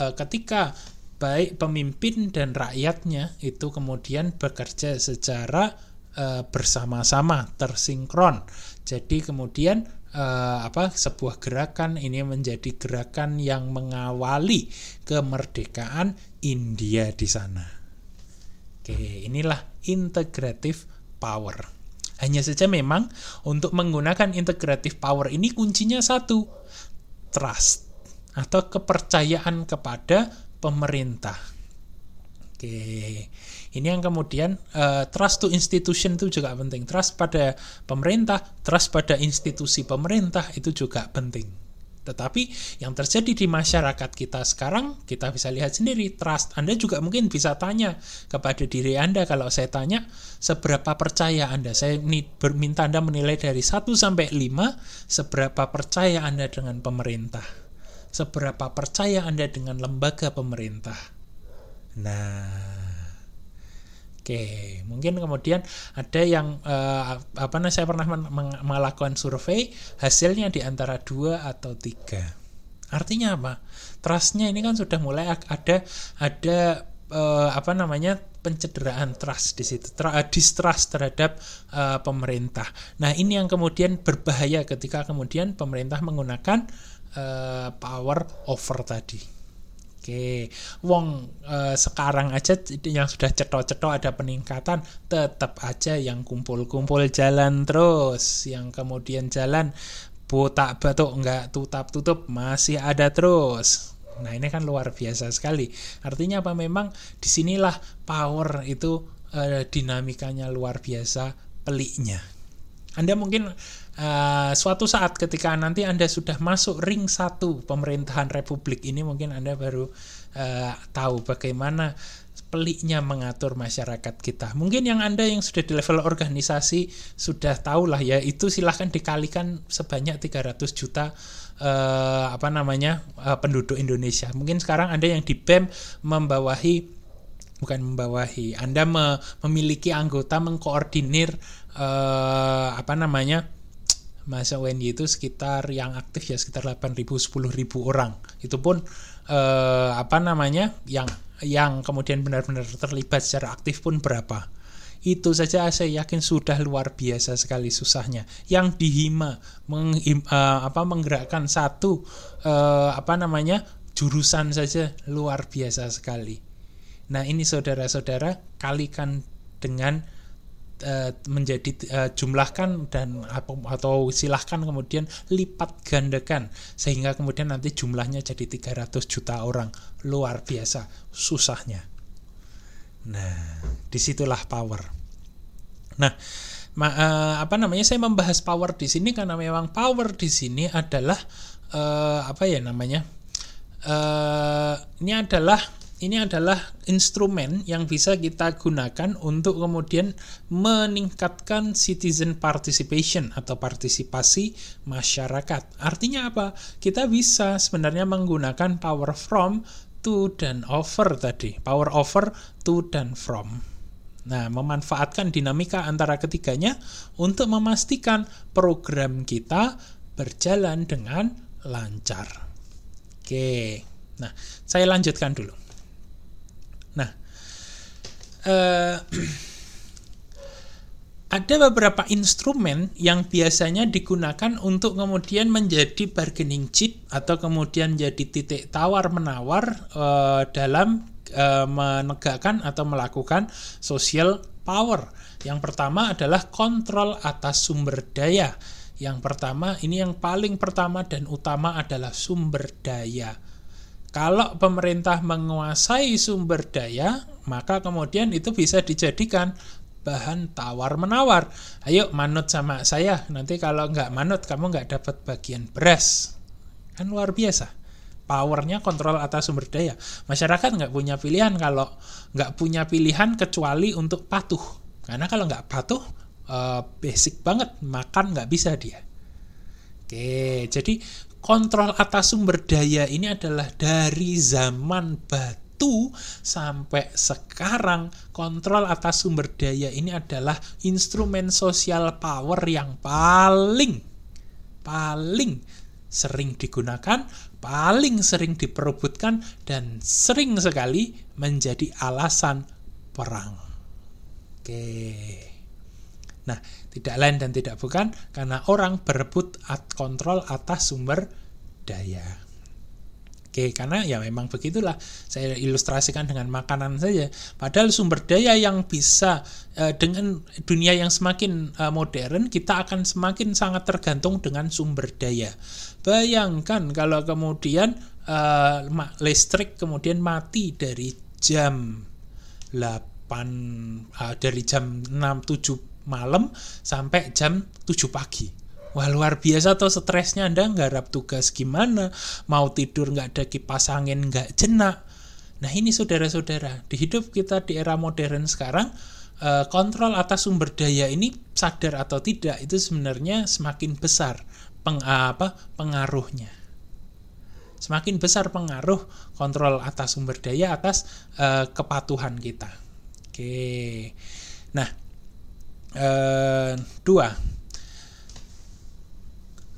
[0.00, 0.72] uh, ketika
[1.20, 5.68] baik pemimpin dan rakyatnya itu kemudian bekerja secara
[6.16, 8.40] uh, bersama-sama tersinkron.
[8.88, 14.70] Jadi kemudian uh, apa sebuah gerakan ini menjadi gerakan yang mengawali
[15.06, 17.66] kemerdekaan India di sana.
[18.80, 18.96] Oke,
[19.26, 20.88] inilah integrative
[21.20, 21.56] power.
[22.20, 23.08] Hanya saja memang
[23.48, 26.44] untuk menggunakan integrative power ini kuncinya satu,
[27.32, 27.88] trust
[28.36, 30.28] atau kepercayaan kepada
[30.60, 31.36] pemerintah.
[32.52, 32.76] Oke.
[33.70, 36.82] Ini yang kemudian uh, trust to institution itu juga penting.
[36.82, 37.54] Trust pada
[37.86, 41.70] pemerintah, trust pada institusi pemerintah itu juga penting.
[42.00, 42.42] Tetapi
[42.82, 46.56] yang terjadi di masyarakat kita sekarang, kita bisa lihat sendiri, trust.
[46.58, 47.94] Anda juga mungkin bisa tanya
[48.26, 50.08] kepada diri Anda, kalau saya tanya,
[50.42, 51.76] seberapa percaya Anda?
[51.76, 52.00] Saya
[52.40, 57.44] berminta Anda menilai dari 1 sampai 5, seberapa percaya Anda dengan pemerintah?
[58.10, 60.98] Seberapa percaya Anda dengan lembaga pemerintah?
[62.00, 62.79] Nah,
[64.20, 65.64] Oke, mungkin kemudian
[65.96, 68.04] ada yang uh, apa namanya saya pernah
[68.60, 72.36] melakukan survei hasilnya di antara dua atau tiga.
[72.92, 73.64] Artinya apa?
[74.04, 75.80] Trustnya ini kan sudah mulai ada
[76.20, 76.58] ada
[77.08, 81.40] uh, apa namanya pencederaan trust di situ, uh, distrust terhadap
[81.72, 82.68] uh, pemerintah.
[83.00, 86.68] Nah ini yang kemudian berbahaya ketika kemudian pemerintah menggunakan
[87.16, 89.39] uh, power over tadi.
[90.00, 90.48] Oke,
[90.80, 92.56] wong e, sekarang aja
[92.88, 94.80] yang sudah cetok-cetok ada peningkatan,
[95.12, 99.76] tetap aja yang kumpul-kumpul jalan terus, yang kemudian jalan
[100.24, 103.92] botak batuk nggak tutap tutup masih ada terus.
[104.24, 105.68] Nah ini kan luar biasa sekali.
[106.00, 106.56] Artinya apa?
[106.56, 106.88] Memang
[107.20, 107.76] di sinilah
[108.08, 109.04] power itu
[109.36, 112.24] e, dinamikanya luar biasa peliknya.
[112.96, 113.52] Anda mungkin
[114.00, 119.54] uh, suatu saat ketika nanti Anda sudah masuk ring satu pemerintahan republik ini mungkin Anda
[119.54, 121.92] baru uh, tahu bagaimana
[122.50, 124.58] peliknya mengatur masyarakat kita.
[124.58, 129.62] Mungkin yang Anda yang sudah di level organisasi sudah tahu lah ya, itu silahkan dikalikan
[129.70, 131.14] sebanyak 300 juta
[131.62, 134.34] uh, apa namanya uh, penduduk Indonesia.
[134.34, 135.70] Mungkin sekarang Anda yang di BEM
[136.02, 136.98] membawahi
[137.60, 141.30] bukan membawahi, Anda me memiliki anggota mengkoordinir
[141.76, 143.59] uh, apa namanya
[144.28, 148.12] masa UNY itu sekitar yang aktif ya sekitar 8.000 10.000 orang.
[148.44, 148.84] Itu pun
[149.30, 151.08] uh, apa namanya yang
[151.40, 154.48] yang kemudian benar-benar terlibat secara aktif pun berapa.
[155.00, 158.28] Itu saja saya yakin sudah luar biasa sekali susahnya.
[158.52, 159.40] Yang di Hima
[159.72, 162.04] meng, uh, apa menggerakkan satu
[162.44, 163.64] uh, apa namanya
[163.96, 166.40] jurusan saja luar biasa sekali.
[167.10, 169.24] Nah, ini saudara-saudara kalikan
[169.58, 170.04] dengan
[170.84, 173.24] uh, menjadi uh, jumlahkan dan
[173.66, 179.70] atau silahkan kemudian lipat gandakan sehingga kemudian nanti jumlahnya jadi 300 juta orang.
[180.08, 181.84] Luar biasa susahnya.
[183.08, 184.80] Nah di situlah power.
[186.00, 186.12] Nah
[186.76, 191.18] ma, uh, apa namanya saya membahas power di sini karena memang power di sini adalah
[191.74, 193.02] uh, apa ya namanya
[193.84, 196.56] uh, ini adalah ini adalah
[196.88, 200.16] instrumen yang bisa kita gunakan untuk kemudian
[200.48, 204.56] meningkatkan citizen participation atau partisipasi
[204.88, 205.76] masyarakat.
[205.76, 206.56] Artinya apa?
[206.80, 209.60] Kita bisa sebenarnya menggunakan power from,
[210.00, 211.60] to, dan over tadi.
[211.60, 212.32] Power over,
[212.64, 213.60] to, dan from.
[214.24, 216.80] Nah, memanfaatkan dinamika antara ketiganya
[217.20, 218.24] untuk memastikan
[218.56, 219.76] program kita
[220.16, 221.28] berjalan dengan
[221.68, 222.48] lancar.
[223.20, 223.84] Oke,
[224.16, 224.32] nah
[224.64, 225.59] saya lanjutkan dulu.
[226.98, 227.10] Nah,
[228.46, 228.96] uh,
[231.36, 238.74] ada beberapa instrumen yang biasanya digunakan untuk kemudian menjadi bargaining chip atau kemudian jadi titik
[238.74, 241.06] tawar menawar uh, dalam
[241.38, 243.46] uh, menegakkan atau melakukan
[243.78, 245.06] social power.
[245.46, 248.58] Yang pertama adalah kontrol atas sumber daya.
[249.00, 253.32] Yang pertama ini yang paling pertama dan utama adalah sumber daya
[254.10, 259.54] kalau pemerintah menguasai sumber daya, maka kemudian itu bisa dijadikan
[260.02, 261.46] bahan tawar-menawar.
[261.86, 266.34] Ayo manut sama saya, nanti kalau nggak manut kamu nggak dapat bagian beras.
[266.98, 267.70] Kan luar biasa.
[268.26, 269.94] Powernya kontrol atas sumber daya.
[270.26, 271.86] Masyarakat nggak punya pilihan kalau
[272.34, 274.62] nggak punya pilihan kecuali untuk patuh.
[275.06, 276.02] Karena kalau nggak patuh,
[276.50, 279.02] uh, basic banget, makan nggak bisa dia.
[280.10, 280.98] Oke, jadi
[281.40, 286.12] kontrol atas sumber daya ini adalah dari zaman batu
[286.44, 294.00] sampai sekarang kontrol atas sumber daya ini adalah instrumen sosial power yang paling
[294.80, 295.60] paling
[296.10, 297.22] sering digunakan,
[297.62, 302.66] paling sering diperebutkan dan sering sekali menjadi alasan
[303.14, 303.54] perang.
[304.58, 305.49] Oke.
[306.48, 311.28] Nah, tidak lain dan tidak bukan karena orang berebut at kontrol atas sumber
[311.84, 312.50] daya.
[313.50, 314.94] Oke, karena ya memang begitulah.
[315.02, 317.26] Saya ilustrasikan dengan makanan saja.
[317.58, 319.42] Padahal sumber daya yang bisa
[319.74, 325.50] uh, dengan dunia yang semakin uh, modern, kita akan semakin sangat tergantung dengan sumber daya.
[326.06, 327.98] Bayangkan kalau kemudian
[328.30, 328.86] uh,
[329.18, 331.10] listrik kemudian mati dari
[331.42, 332.06] jam
[332.70, 332.78] 8
[334.14, 336.52] uh, dari jam 6 7 malam
[336.84, 338.48] sampai jam 7 pagi.
[338.90, 342.10] Wah luar biasa tuh stresnya Anda nggarap tugas gimana,
[342.50, 345.06] mau tidur nggak ada kipas angin nggak jenak.
[345.62, 348.90] Nah ini saudara-saudara, di hidup kita di era modern sekarang,
[349.38, 354.42] eh, kontrol atas sumber daya ini sadar atau tidak itu sebenarnya semakin besar
[354.82, 356.50] peng, apa, pengaruhnya.
[357.80, 359.00] Semakin besar pengaruh
[359.40, 361.08] kontrol atas sumber daya atas
[361.40, 362.68] uh, kepatuhan kita.
[363.32, 364.12] Oke,
[364.76, 364.84] nah
[365.90, 367.34] Uh, dua,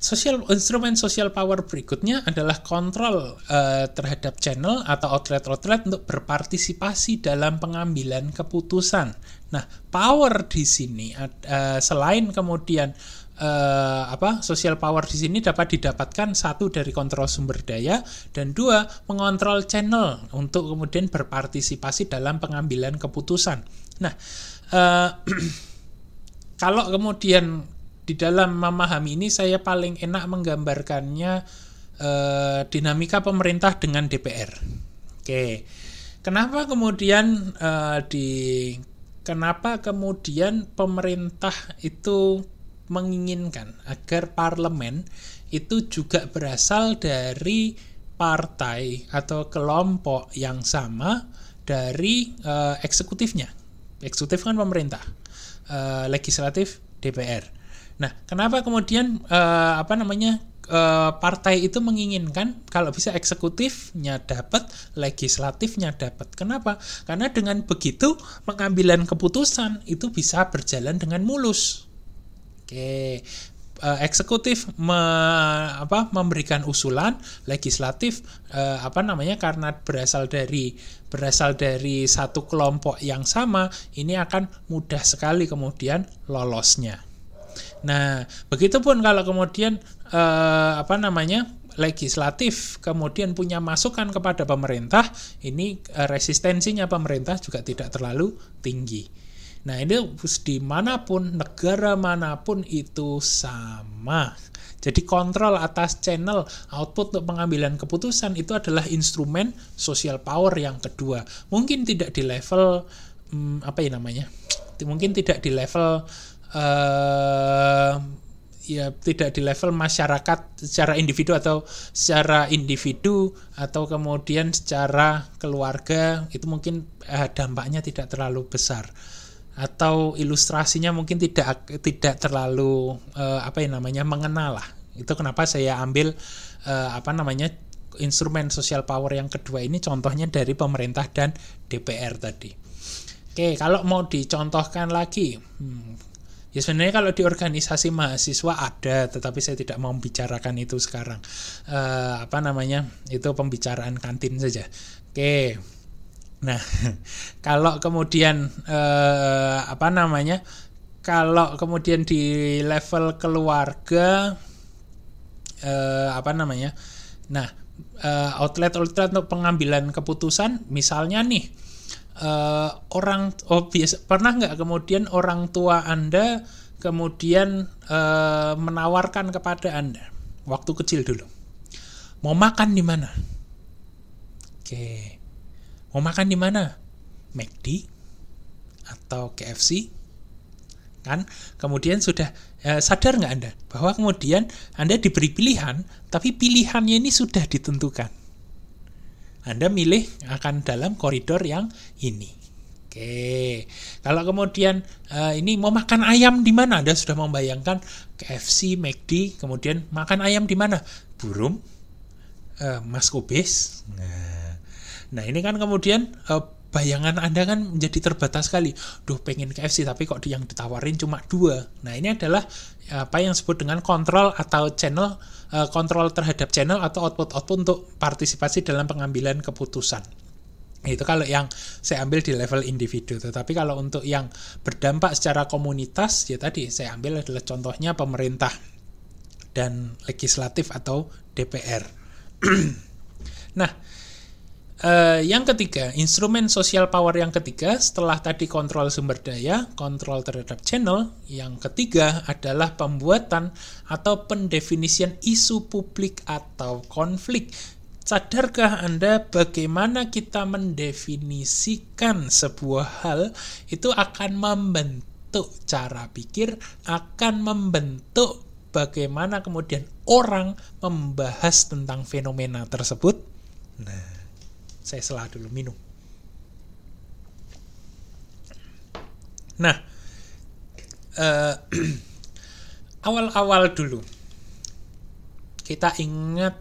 [0.02, 7.62] Social instrumen social power berikutnya adalah kontrol uh, terhadap channel atau outlet-outlet untuk berpartisipasi dalam
[7.62, 9.14] pengambilan keputusan.
[9.54, 9.62] Nah,
[9.94, 12.90] power di sini uh, selain kemudian
[13.38, 18.02] uh, apa social power di sini dapat didapatkan satu dari kontrol sumber daya
[18.34, 23.62] dan dua mengontrol channel untuk kemudian berpartisipasi dalam pengambilan keputusan.
[24.02, 24.18] Nah,
[24.74, 25.14] uh,
[26.62, 27.66] kalau kemudian
[28.06, 31.32] di dalam memahami ini saya paling enak menggambarkannya
[31.98, 34.62] eh, dinamika pemerintah dengan DPR.
[35.18, 35.66] Oke,
[36.22, 38.30] kenapa kemudian eh, di
[39.26, 42.46] kenapa kemudian pemerintah itu
[42.86, 45.02] menginginkan agar parlemen
[45.50, 47.74] itu juga berasal dari
[48.14, 51.26] partai atau kelompok yang sama
[51.62, 53.48] dari uh, eksekutifnya.
[54.02, 55.02] Eksekutif kan pemerintah,
[55.72, 57.48] uh, legislatif DPR.
[57.96, 60.38] Nah, kenapa kemudian uh, apa namanya
[61.18, 66.32] partai itu menginginkan kalau bisa eksekutifnya dapat, legislatifnya dapat.
[66.32, 66.80] Kenapa?
[67.04, 68.16] Karena dengan begitu
[68.48, 71.90] pengambilan keputusan itu bisa berjalan dengan mulus.
[72.62, 73.20] Oke,
[73.82, 74.96] uh, eksekutif me,
[75.76, 77.18] apa, memberikan usulan,
[77.50, 78.22] legislatif
[78.54, 80.72] uh, apa namanya karena berasal dari
[81.10, 83.68] berasal dari satu kelompok yang sama,
[83.98, 87.02] ini akan mudah sekali kemudian lolosnya.
[87.84, 89.76] Nah, begitupun kalau kemudian
[90.14, 91.44] uh, apa namanya
[91.76, 95.04] legislatif kemudian punya masukan kepada pemerintah,
[95.44, 98.32] ini resistensinya pemerintah juga tidak terlalu
[98.64, 99.21] tinggi.
[99.62, 104.34] Nah ini di mana pun, negara mana pun itu sama.
[104.82, 106.42] Jadi kontrol atas channel
[106.74, 111.22] output untuk pengambilan keputusan itu adalah instrumen social power yang kedua.
[111.54, 112.82] Mungkin tidak di level
[113.30, 114.26] hmm, apa ya namanya?
[114.82, 116.02] Mungkin tidak di level
[116.58, 117.94] uh,
[118.66, 121.62] ya tidak di level masyarakat secara individu atau
[121.94, 128.90] secara individu atau kemudian secara keluarga itu mungkin uh, dampaknya tidak terlalu besar
[129.52, 134.68] atau ilustrasinya mungkin tidak tidak terlalu uh, apa ya namanya mengenal lah.
[134.96, 136.16] Itu kenapa saya ambil
[136.64, 137.52] uh, apa namanya
[138.00, 141.36] instrumen social power yang kedua ini contohnya dari pemerintah dan
[141.68, 142.50] DPR tadi.
[143.32, 145.92] Oke kalau mau dicontohkan lagi hmm,
[146.52, 151.20] ya sebenarnya kalau di organisasi mahasiswa ada tetapi saya tidak mau membicarakan itu sekarang.
[151.68, 154.64] Uh, apa namanya itu pembicaraan kantin saja.
[155.12, 155.60] Oke
[156.42, 156.58] Nah,
[157.46, 160.42] kalau kemudian eh, apa namanya?
[161.02, 164.34] Kalau kemudian di level keluarga
[165.62, 166.74] eh, apa namanya?
[167.30, 167.46] Nah,
[168.02, 171.46] eh, outlet-outlet untuk pengambilan keputusan misalnya nih
[172.22, 176.42] eh, orang oh biasa pernah nggak kemudian orang tua Anda
[176.82, 180.10] kemudian eh, menawarkan kepada Anda
[180.46, 181.26] waktu kecil dulu.
[182.22, 183.10] Mau makan di mana?
[184.62, 185.21] Oke
[185.92, 186.76] Mau makan di mana?
[187.32, 187.88] McD
[188.88, 189.88] atau KFC?
[191.02, 191.26] Kan?
[191.58, 192.32] Kemudian sudah
[192.64, 198.22] eh, sadar nggak Anda bahwa kemudian Anda diberi pilihan, tapi pilihannya ini sudah ditentukan.
[199.42, 201.66] Anda milih akan dalam koridor yang
[201.98, 202.42] ini.
[202.92, 203.64] Oke,
[204.04, 204.84] kalau kemudian
[205.16, 206.84] uh, ini mau makan ayam di mana?
[206.84, 207.80] Anda sudah membayangkan
[208.20, 210.76] KFC, McD, kemudian makan ayam di mana?
[211.16, 211.56] Burung,
[212.60, 213.80] uh, Mas Kubis.
[213.96, 214.41] Nah,
[215.12, 216.42] Nah ini kan kemudian uh,
[216.72, 218.72] bayangan Anda kan menjadi terbatas sekali.
[219.04, 221.60] Duh pengen KFC tapi kok yang ditawarin cuma dua.
[221.84, 222.42] Nah ini adalah
[222.92, 225.20] apa yang disebut dengan kontrol atau channel
[225.52, 230.02] uh, kontrol terhadap channel atau output-output untuk partisipasi dalam pengambilan keputusan.
[230.82, 233.14] Itu kalau yang saya ambil di level individu.
[233.22, 234.26] Tetapi kalau untuk yang
[234.66, 238.50] berdampak secara komunitas, ya tadi saya ambil adalah contohnya pemerintah
[239.54, 241.06] dan legislatif atau
[241.38, 241.86] DPR.
[243.60, 243.70] nah,
[244.82, 250.58] Uh, yang ketiga, instrumen social power yang ketiga setelah tadi kontrol sumber daya, kontrol terhadap
[250.66, 253.54] channel, yang ketiga adalah pembuatan
[253.86, 257.54] atau pendefinisian isu publik atau konflik.
[258.02, 263.30] Sadarkah Anda bagaimana kita mendefinisikan sebuah hal
[263.70, 266.58] itu akan membentuk cara pikir,
[266.90, 268.42] akan membentuk
[268.74, 273.22] bagaimana kemudian orang membahas tentang fenomena tersebut?
[273.78, 274.21] Nah,
[274.82, 275.76] saya selah dulu minum.
[279.62, 279.78] Nah,
[281.16, 281.54] eh,
[283.08, 284.02] awal-awal dulu
[285.62, 286.58] kita ingat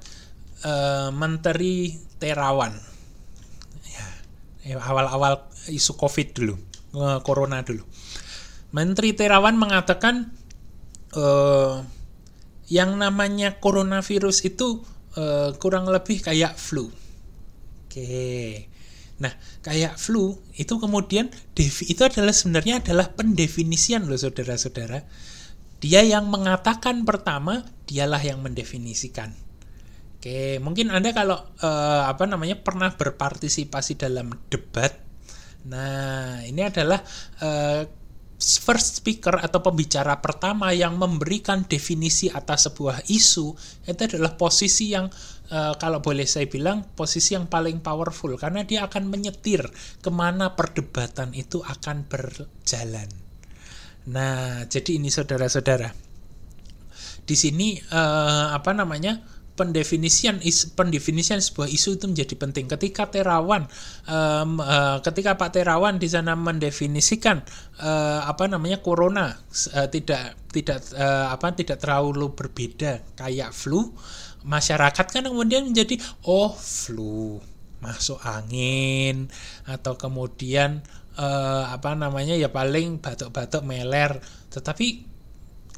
[0.64, 2.72] uh, Menteri Terawan.
[3.90, 4.08] Ya,
[4.64, 6.56] ya, awal-awal isu COVID dulu,
[6.96, 7.82] uh, Corona dulu.
[8.72, 10.32] Menteri Terawan mengatakan
[11.18, 11.84] uh,
[12.72, 14.80] yang namanya coronavirus itu
[15.20, 16.88] uh, kurang lebih kayak flu
[17.92, 18.72] Oke.
[19.20, 21.28] Nah, kayak flu itu kemudian
[21.60, 25.04] itu adalah sebenarnya adalah pendefinisian loh saudara-saudara.
[25.84, 29.36] Dia yang mengatakan pertama, dialah yang mendefinisikan.
[30.16, 34.96] Oke, mungkin Anda kalau eh, apa namanya pernah berpartisipasi dalam debat.
[35.68, 37.04] Nah, ini adalah
[37.44, 37.92] eh,
[38.42, 43.54] first speaker atau pembicara pertama yang memberikan definisi atas sebuah isu
[43.86, 45.06] itu adalah posisi yang
[45.52, 49.68] uh, kalau boleh saya bilang posisi yang paling powerful karena dia akan menyetir
[50.00, 53.10] ke mana perdebatan itu akan berjalan.
[54.10, 55.94] Nah, jadi ini saudara-saudara.
[57.22, 59.22] Di sini uh, apa namanya
[59.54, 62.66] pendefinisian is, pendefinisian sebuah isu itu menjadi penting.
[62.66, 63.70] Ketika Terawan,
[64.10, 67.46] um, uh, ketika Pak Terawan di sana mendefinisikan
[67.78, 73.94] uh, apa namanya corona uh, tidak tidak uh, apa tidak terlalu berbeda kayak flu,
[74.44, 77.42] masyarakat kan kemudian menjadi oh flu
[77.82, 79.30] masuk angin
[79.66, 80.86] atau kemudian
[81.18, 84.22] uh, apa namanya ya paling batuk-batuk meler,
[84.54, 85.06] tetapi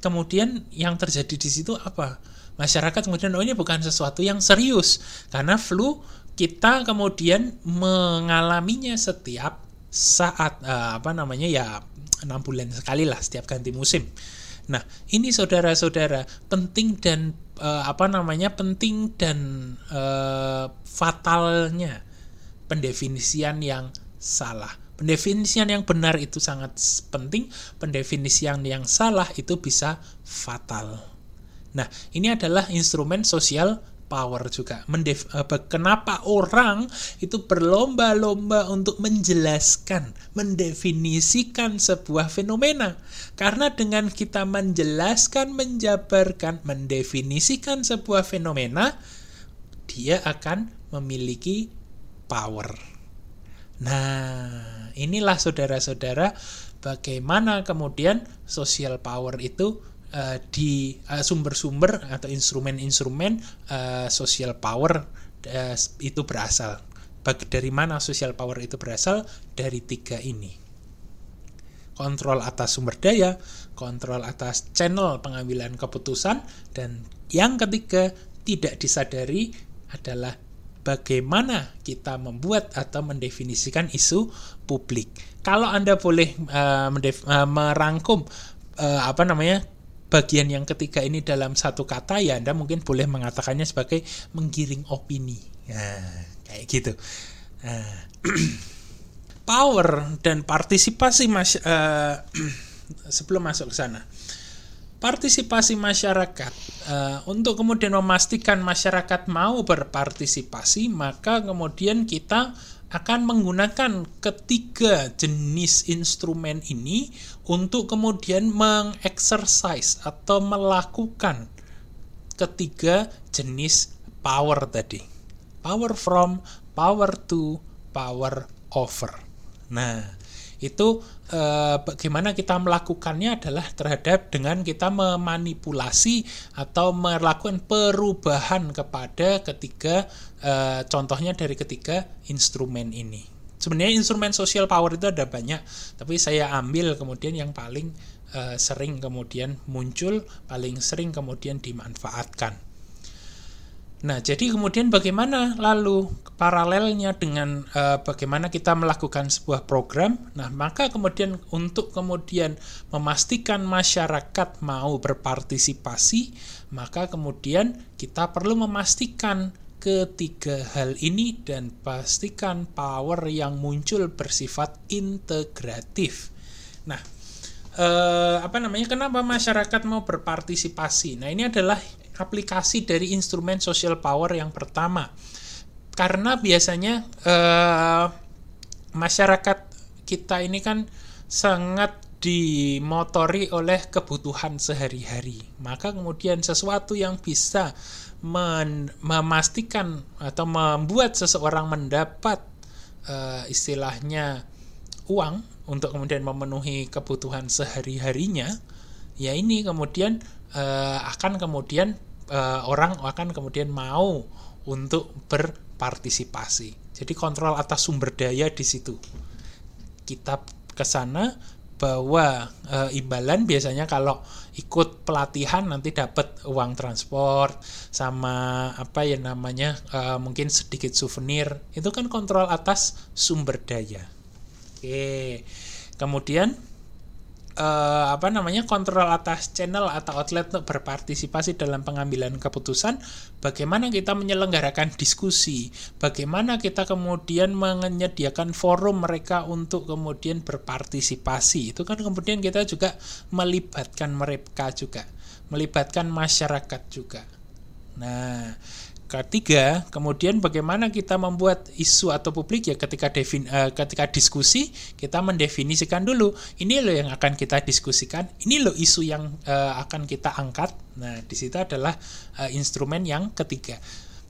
[0.03, 2.19] kemudian yang terjadi di situ apa?
[2.53, 5.01] masyarakat kemudian oh ini bukan sesuatu yang serius
[5.33, 6.05] karena flu
[6.37, 9.57] kita kemudian mengalaminya setiap
[9.89, 11.81] saat uh, apa namanya ya
[12.21, 14.05] enam bulan sekali lah setiap ganti musim.
[14.71, 19.37] Nah ini saudara-saudara penting dan uh, apa namanya penting dan
[19.91, 22.03] uh, fatalnya
[22.71, 24.71] pendefinisian yang salah.
[24.93, 26.77] Pendefinisian yang benar itu sangat
[27.11, 27.49] penting,
[27.81, 31.01] pendefinisian yang salah itu bisa fatal.
[31.73, 33.81] Nah, ini adalah instrumen sosial
[34.13, 34.85] power juga.
[34.85, 35.25] Mendef,
[35.73, 36.85] kenapa orang
[37.17, 43.01] itu berlomba-lomba untuk menjelaskan, mendefinisikan sebuah fenomena?
[43.33, 49.01] Karena dengan kita menjelaskan, menjabarkan, mendefinisikan sebuah fenomena,
[49.89, 51.73] dia akan memiliki
[52.29, 52.69] power.
[53.81, 56.37] Nah, inilah saudara-saudara
[56.85, 59.81] bagaimana kemudian social power itu
[60.13, 63.41] uh, di uh, sumber-sumber atau instrumen-instrumen
[63.73, 65.03] uh, social power
[65.49, 66.79] uh, itu berasal.
[67.23, 69.25] Bagi dari mana social power itu berasal?
[69.51, 70.51] Dari tiga ini.
[71.93, 73.37] Kontrol atas sumber daya,
[73.77, 76.41] kontrol atas channel pengambilan keputusan,
[76.73, 78.09] dan yang ketiga
[78.43, 79.53] tidak disadari
[79.93, 80.33] adalah
[80.83, 84.27] bagaimana kita membuat atau mendefinisikan isu
[84.67, 85.13] publik.
[85.45, 88.25] Kalau Anda boleh uh, uh, merangkum
[88.81, 89.63] uh, apa namanya
[90.13, 94.05] bagian yang ketiga ini dalam satu kata ya Anda mungkin boleh mengatakannya sebagai
[94.37, 95.41] menggiring opini.
[95.73, 96.93] Nah, kayak gitu.
[97.65, 97.89] Nah,
[99.49, 102.21] power dan partisipasi mas uh,
[103.17, 104.05] sebelum masuk ke sana.
[105.01, 106.53] Partisipasi masyarakat
[106.87, 112.55] uh, untuk kemudian memastikan masyarakat mau berpartisipasi, maka kemudian kita
[112.93, 117.09] akan menggunakan ketiga jenis instrumen ini
[117.43, 121.51] untuk kemudian mengexercise atau melakukan
[122.39, 125.03] ketiga jenis power tadi.
[125.63, 126.43] Power from,
[126.75, 127.59] power to,
[127.95, 129.11] power over.
[129.71, 130.03] Nah,
[130.63, 136.23] itu eh, bagaimana kita melakukannya adalah terhadap dengan kita memanipulasi
[136.55, 140.07] atau melakukan perubahan kepada ketiga
[140.39, 143.32] eh, contohnya dari ketiga instrumen ini.
[143.63, 145.63] Sebenarnya instrumen social power itu ada banyak,
[145.95, 147.95] tapi saya ambil kemudian yang paling
[148.35, 152.73] eh, sering kemudian muncul, paling sering kemudian dimanfaatkan.
[154.03, 160.19] Nah, jadi kemudian bagaimana lalu paralelnya dengan uh, bagaimana kita melakukan sebuah program?
[160.35, 162.59] Nah, maka kemudian untuk kemudian
[162.91, 166.35] memastikan masyarakat mau berpartisipasi,
[166.75, 176.31] maka kemudian kita perlu memastikan ketiga hal ini dan pastikan power yang muncul bersifat integratif.
[176.87, 177.03] Nah,
[177.75, 178.87] eh, apa namanya?
[178.95, 181.19] Kenapa masyarakat mau berpartisipasi?
[181.19, 181.75] Nah, ini adalah
[182.15, 185.11] aplikasi dari instrumen social power yang pertama.
[185.91, 188.05] Karena biasanya eh,
[188.95, 189.57] masyarakat
[190.07, 190.87] kita ini kan
[191.27, 195.43] sangat dimotori oleh kebutuhan sehari-hari.
[195.59, 197.75] Maka kemudian sesuatu yang bisa
[198.23, 202.39] memastikan atau membuat seseorang mendapat
[203.11, 204.47] uh, istilahnya
[205.11, 208.47] uang untuk kemudian memenuhi kebutuhan sehari-harinya,
[209.19, 210.23] ya ini kemudian
[210.55, 211.99] uh, akan kemudian
[212.31, 214.23] uh, orang akan kemudian mau
[214.63, 216.95] untuk berpartisipasi.
[216.95, 218.95] Jadi kontrol atas sumber daya di situ.
[220.07, 220.39] Kita
[220.71, 221.35] ke sana
[221.83, 224.23] bahwa e, imbalan biasanya kalau
[224.53, 227.57] ikut pelatihan nanti dapat uang transport
[227.89, 234.05] sama apa ya namanya e, mungkin sedikit souvenir itu kan kontrol atas sumber daya.
[234.77, 235.41] Oke.
[235.97, 236.53] Kemudian
[237.57, 242.97] uh, apa namanya kontrol atas channel atau outlet untuk berpartisipasi dalam pengambilan keputusan
[243.41, 245.69] bagaimana kita menyelenggarakan diskusi
[246.01, 251.75] bagaimana kita kemudian menyediakan forum mereka untuk kemudian berpartisipasi.
[251.75, 252.95] Itu kan kemudian kita juga
[253.33, 255.05] melibatkan mereka juga
[255.51, 257.21] melibatkan masyarakat juga.
[257.99, 258.57] Nah
[259.13, 265.21] ketiga, kemudian bagaimana kita membuat isu atau publik ya ketika defin, uh, ketika diskusi kita
[265.21, 270.33] mendefinisikan dulu ini loh yang akan kita diskusikan, ini loh isu yang uh, akan kita
[270.33, 270.73] angkat.
[270.97, 271.93] Nah, di situ adalah
[272.41, 273.77] uh, instrumen yang ketiga.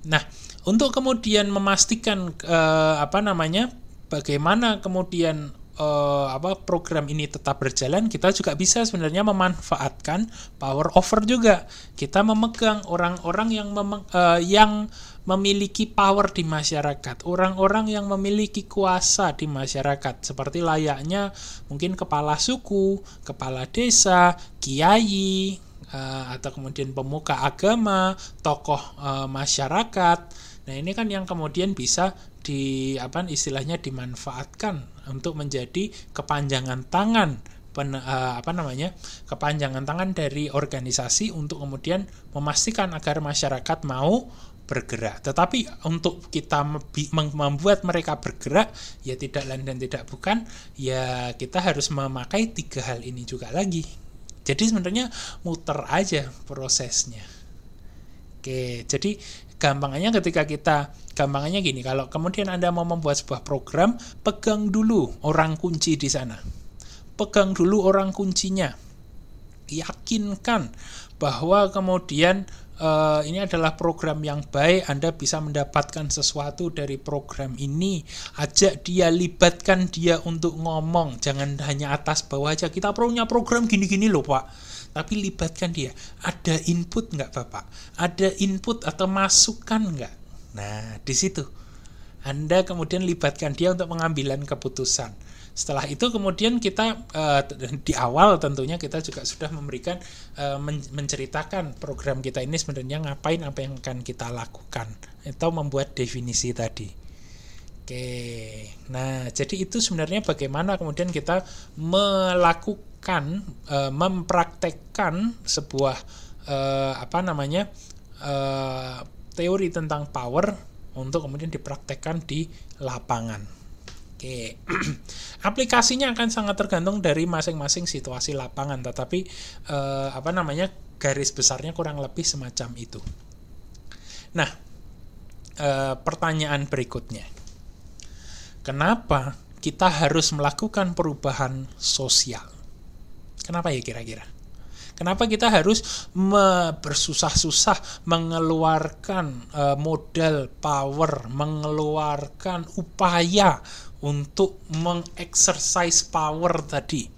[0.03, 0.19] Nah,
[0.67, 3.71] untuk kemudian memastikan uh, apa namanya
[4.11, 10.29] bagaimana kemudian uh, apa program ini tetap berjalan, kita juga bisa sebenarnya memanfaatkan
[10.61, 11.65] power over juga.
[11.97, 14.89] Kita memegang orang-orang yang mem uh, yang
[15.23, 21.31] memiliki power di masyarakat, orang-orang yang memiliki kuasa di masyarakat, seperti layaknya
[21.71, 25.55] mungkin kepala suku, kepala desa, kiai,
[25.95, 28.99] uh, atau kemudian pemuka agama, tokoh
[29.31, 30.19] masyarakat.
[30.63, 37.39] Nah, ini kan yang kemudian bisa di apa istilahnya dimanfaatkan untuk menjadi kepanjangan tangan
[37.73, 38.93] pen, uh, apa namanya
[39.25, 44.29] kepanjangan tangan dari organisasi untuk kemudian memastikan agar masyarakat mau
[44.63, 45.19] bergerak.
[45.25, 46.63] Tetapi untuk kita
[47.35, 48.71] membuat mereka bergerak,
[49.03, 50.47] ya tidak lain dan tidak bukan,
[50.79, 53.83] ya kita harus memakai tiga hal ini juga lagi.
[54.43, 55.07] Jadi sebenarnya
[55.43, 57.23] muter aja prosesnya.
[58.39, 59.15] Oke, jadi
[59.61, 60.77] gampangannya ketika kita
[61.13, 63.95] gampangannya gini kalau kemudian Anda mau membuat sebuah program
[64.25, 66.37] pegang dulu orang kunci di sana.
[67.13, 68.73] Pegang dulu orang kuncinya.
[69.69, 70.73] Yakinkan
[71.21, 72.43] bahwa kemudian
[72.81, 78.01] uh, ini adalah program yang baik Anda bisa mendapatkan sesuatu dari program ini.
[78.41, 81.21] Ajak dia libatkan dia untuk ngomong.
[81.21, 82.73] Jangan hanya atas bawah aja.
[82.73, 85.89] Kita punya program gini-gini loh Pak tapi libatkan dia.
[86.21, 87.65] Ada input nggak Bapak?
[87.97, 90.13] Ada input atau masukan nggak?
[90.53, 91.41] Nah, di situ.
[92.23, 95.11] Anda kemudian libatkan dia untuk pengambilan keputusan.
[95.53, 97.41] Setelah itu kemudian kita uh,
[97.85, 100.01] di awal tentunya kita juga sudah memberikan
[100.39, 104.89] uh, men menceritakan program kita ini sebenarnya ngapain apa yang akan kita lakukan
[105.21, 106.89] atau membuat definisi tadi.
[107.83, 108.07] Oke.
[108.89, 111.43] Nah, jadi itu sebenarnya bagaimana kemudian kita
[111.75, 112.92] melakukan
[113.67, 115.97] e, mempraktekkan sebuah
[116.47, 116.57] e,
[116.97, 117.67] apa namanya
[118.23, 118.33] e,
[119.35, 120.55] teori tentang power
[120.95, 122.47] untuk kemudian dipraktekkan di
[122.79, 123.43] lapangan.
[124.15, 124.55] Oke,
[125.49, 129.25] aplikasinya akan sangat tergantung dari masing-masing situasi lapangan, tetapi
[130.13, 133.03] apa namanya garis besarnya kurang lebih semacam itu.
[134.37, 134.47] Nah,
[135.59, 137.27] e, pertanyaan berikutnya,
[138.63, 142.52] kenapa kita harus melakukan perubahan sosial?
[143.43, 144.23] Kenapa ya kira-kira?
[144.93, 146.07] Kenapa kita harus
[146.79, 153.57] bersusah-susah mengeluarkan uh, modal power, mengeluarkan upaya
[154.05, 157.09] untuk mengexercise power tadi?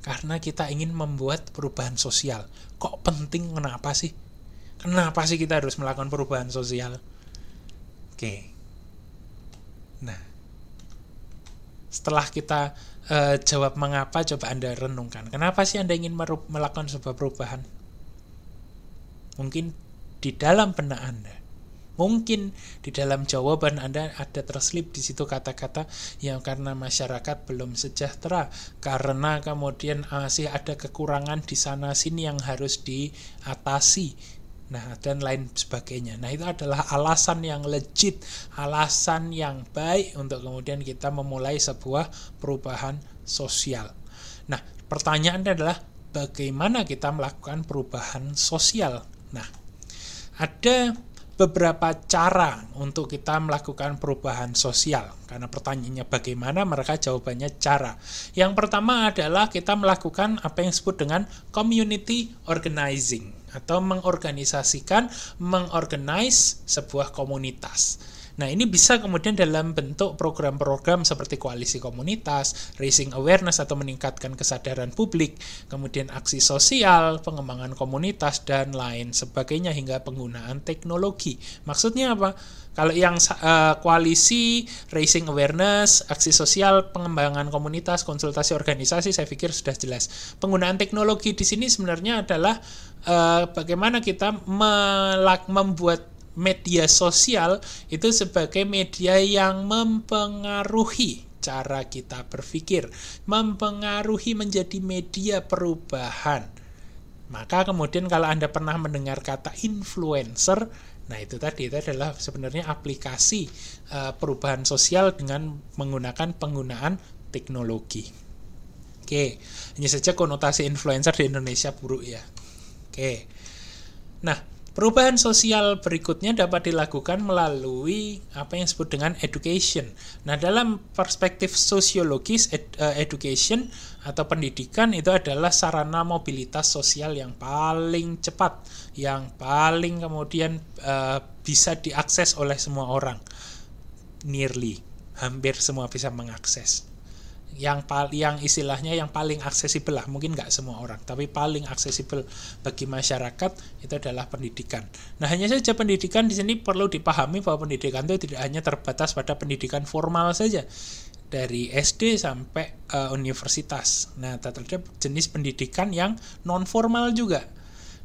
[0.00, 2.46] Karena kita ingin membuat perubahan sosial.
[2.78, 4.14] Kok penting kenapa sih?
[4.80, 6.96] Kenapa sih kita harus melakukan perubahan sosial?
[8.16, 8.48] Oke.
[10.00, 10.29] Nah,
[11.90, 12.72] setelah kita
[13.10, 15.26] uh, jawab mengapa coba Anda renungkan.
[15.28, 17.60] Kenapa sih Anda ingin melakukan sebuah perubahan?
[19.36, 19.74] Mungkin
[20.22, 21.34] di dalam benak Anda.
[22.00, 25.84] Mungkin di dalam jawaban Anda ada terselip di situ kata-kata
[26.24, 28.48] yang karena masyarakat belum sejahtera,
[28.80, 34.16] karena kemudian masih ada kekurangan di sana sini yang harus diatasi
[34.70, 36.14] Nah, dan lain sebagainya.
[36.22, 38.22] Nah, itu adalah alasan yang legit,
[38.54, 42.06] alasan yang baik untuk kemudian kita memulai sebuah
[42.38, 42.94] perubahan
[43.26, 43.90] sosial.
[44.46, 45.74] Nah, pertanyaannya adalah
[46.14, 49.02] bagaimana kita melakukan perubahan sosial?
[49.34, 49.46] Nah,
[50.38, 50.94] ada
[51.40, 55.08] beberapa cara untuk kita melakukan perubahan sosial.
[55.24, 57.96] Karena pertanyaannya bagaimana, mereka jawabannya cara.
[58.36, 67.12] Yang pertama adalah kita melakukan apa yang disebut dengan community organizing atau mengorganisasikan, mengorganize sebuah
[67.14, 67.98] komunitas.
[68.40, 74.96] Nah, ini bisa kemudian dalam bentuk program-program seperti koalisi komunitas, raising awareness atau meningkatkan kesadaran
[74.96, 75.36] publik,
[75.68, 81.36] kemudian aksi sosial, pengembangan komunitas, dan lain sebagainya hingga penggunaan teknologi.
[81.68, 82.32] Maksudnya apa?
[82.70, 89.76] Kalau yang uh, koalisi, raising awareness, aksi sosial, pengembangan komunitas, konsultasi organisasi, saya pikir sudah
[89.76, 90.08] jelas.
[90.40, 92.56] Penggunaan teknologi di sini sebenarnya adalah
[93.06, 94.34] uh, bagaimana kita
[95.48, 97.60] membuat media sosial
[97.92, 102.92] itu sebagai media yang mempengaruhi cara kita berpikir,
[103.24, 106.44] mempengaruhi menjadi media perubahan.
[107.32, 110.68] Maka kemudian kalau Anda pernah mendengar kata influencer,
[111.08, 113.48] nah itu tadi itu adalah sebenarnya aplikasi
[113.94, 117.00] uh, perubahan sosial dengan menggunakan penggunaan
[117.32, 118.10] teknologi.
[119.00, 119.42] Oke,
[119.74, 122.22] hanya saja konotasi influencer di Indonesia buruk ya.
[122.90, 123.30] Oke.
[124.26, 124.36] Nah,
[124.70, 129.90] Perubahan sosial berikutnya dapat dilakukan melalui apa yang disebut dengan education.
[130.24, 133.68] Nah, dalam perspektif sosiologis, ed, uh, education
[134.06, 138.62] atau pendidikan itu adalah sarana mobilitas sosial yang paling cepat,
[138.94, 143.20] yang paling kemudian uh, bisa diakses oleh semua orang.
[144.22, 144.80] Nearly,
[145.18, 146.89] hampir semua bisa mengakses
[147.58, 147.84] yang
[148.14, 152.24] yang istilahnya yang paling aksesibel lah mungkin nggak semua orang tapi paling aksesibel
[152.64, 153.50] bagi masyarakat
[153.84, 154.86] itu adalah pendidikan.
[155.18, 159.36] Nah hanya saja pendidikan di sini perlu dipahami bahwa pendidikan itu tidak hanya terbatas pada
[159.36, 160.64] pendidikan formal saja
[161.30, 164.14] dari SD sampai uh, universitas.
[164.18, 167.46] Nah terhadap jenis pendidikan yang non formal juga.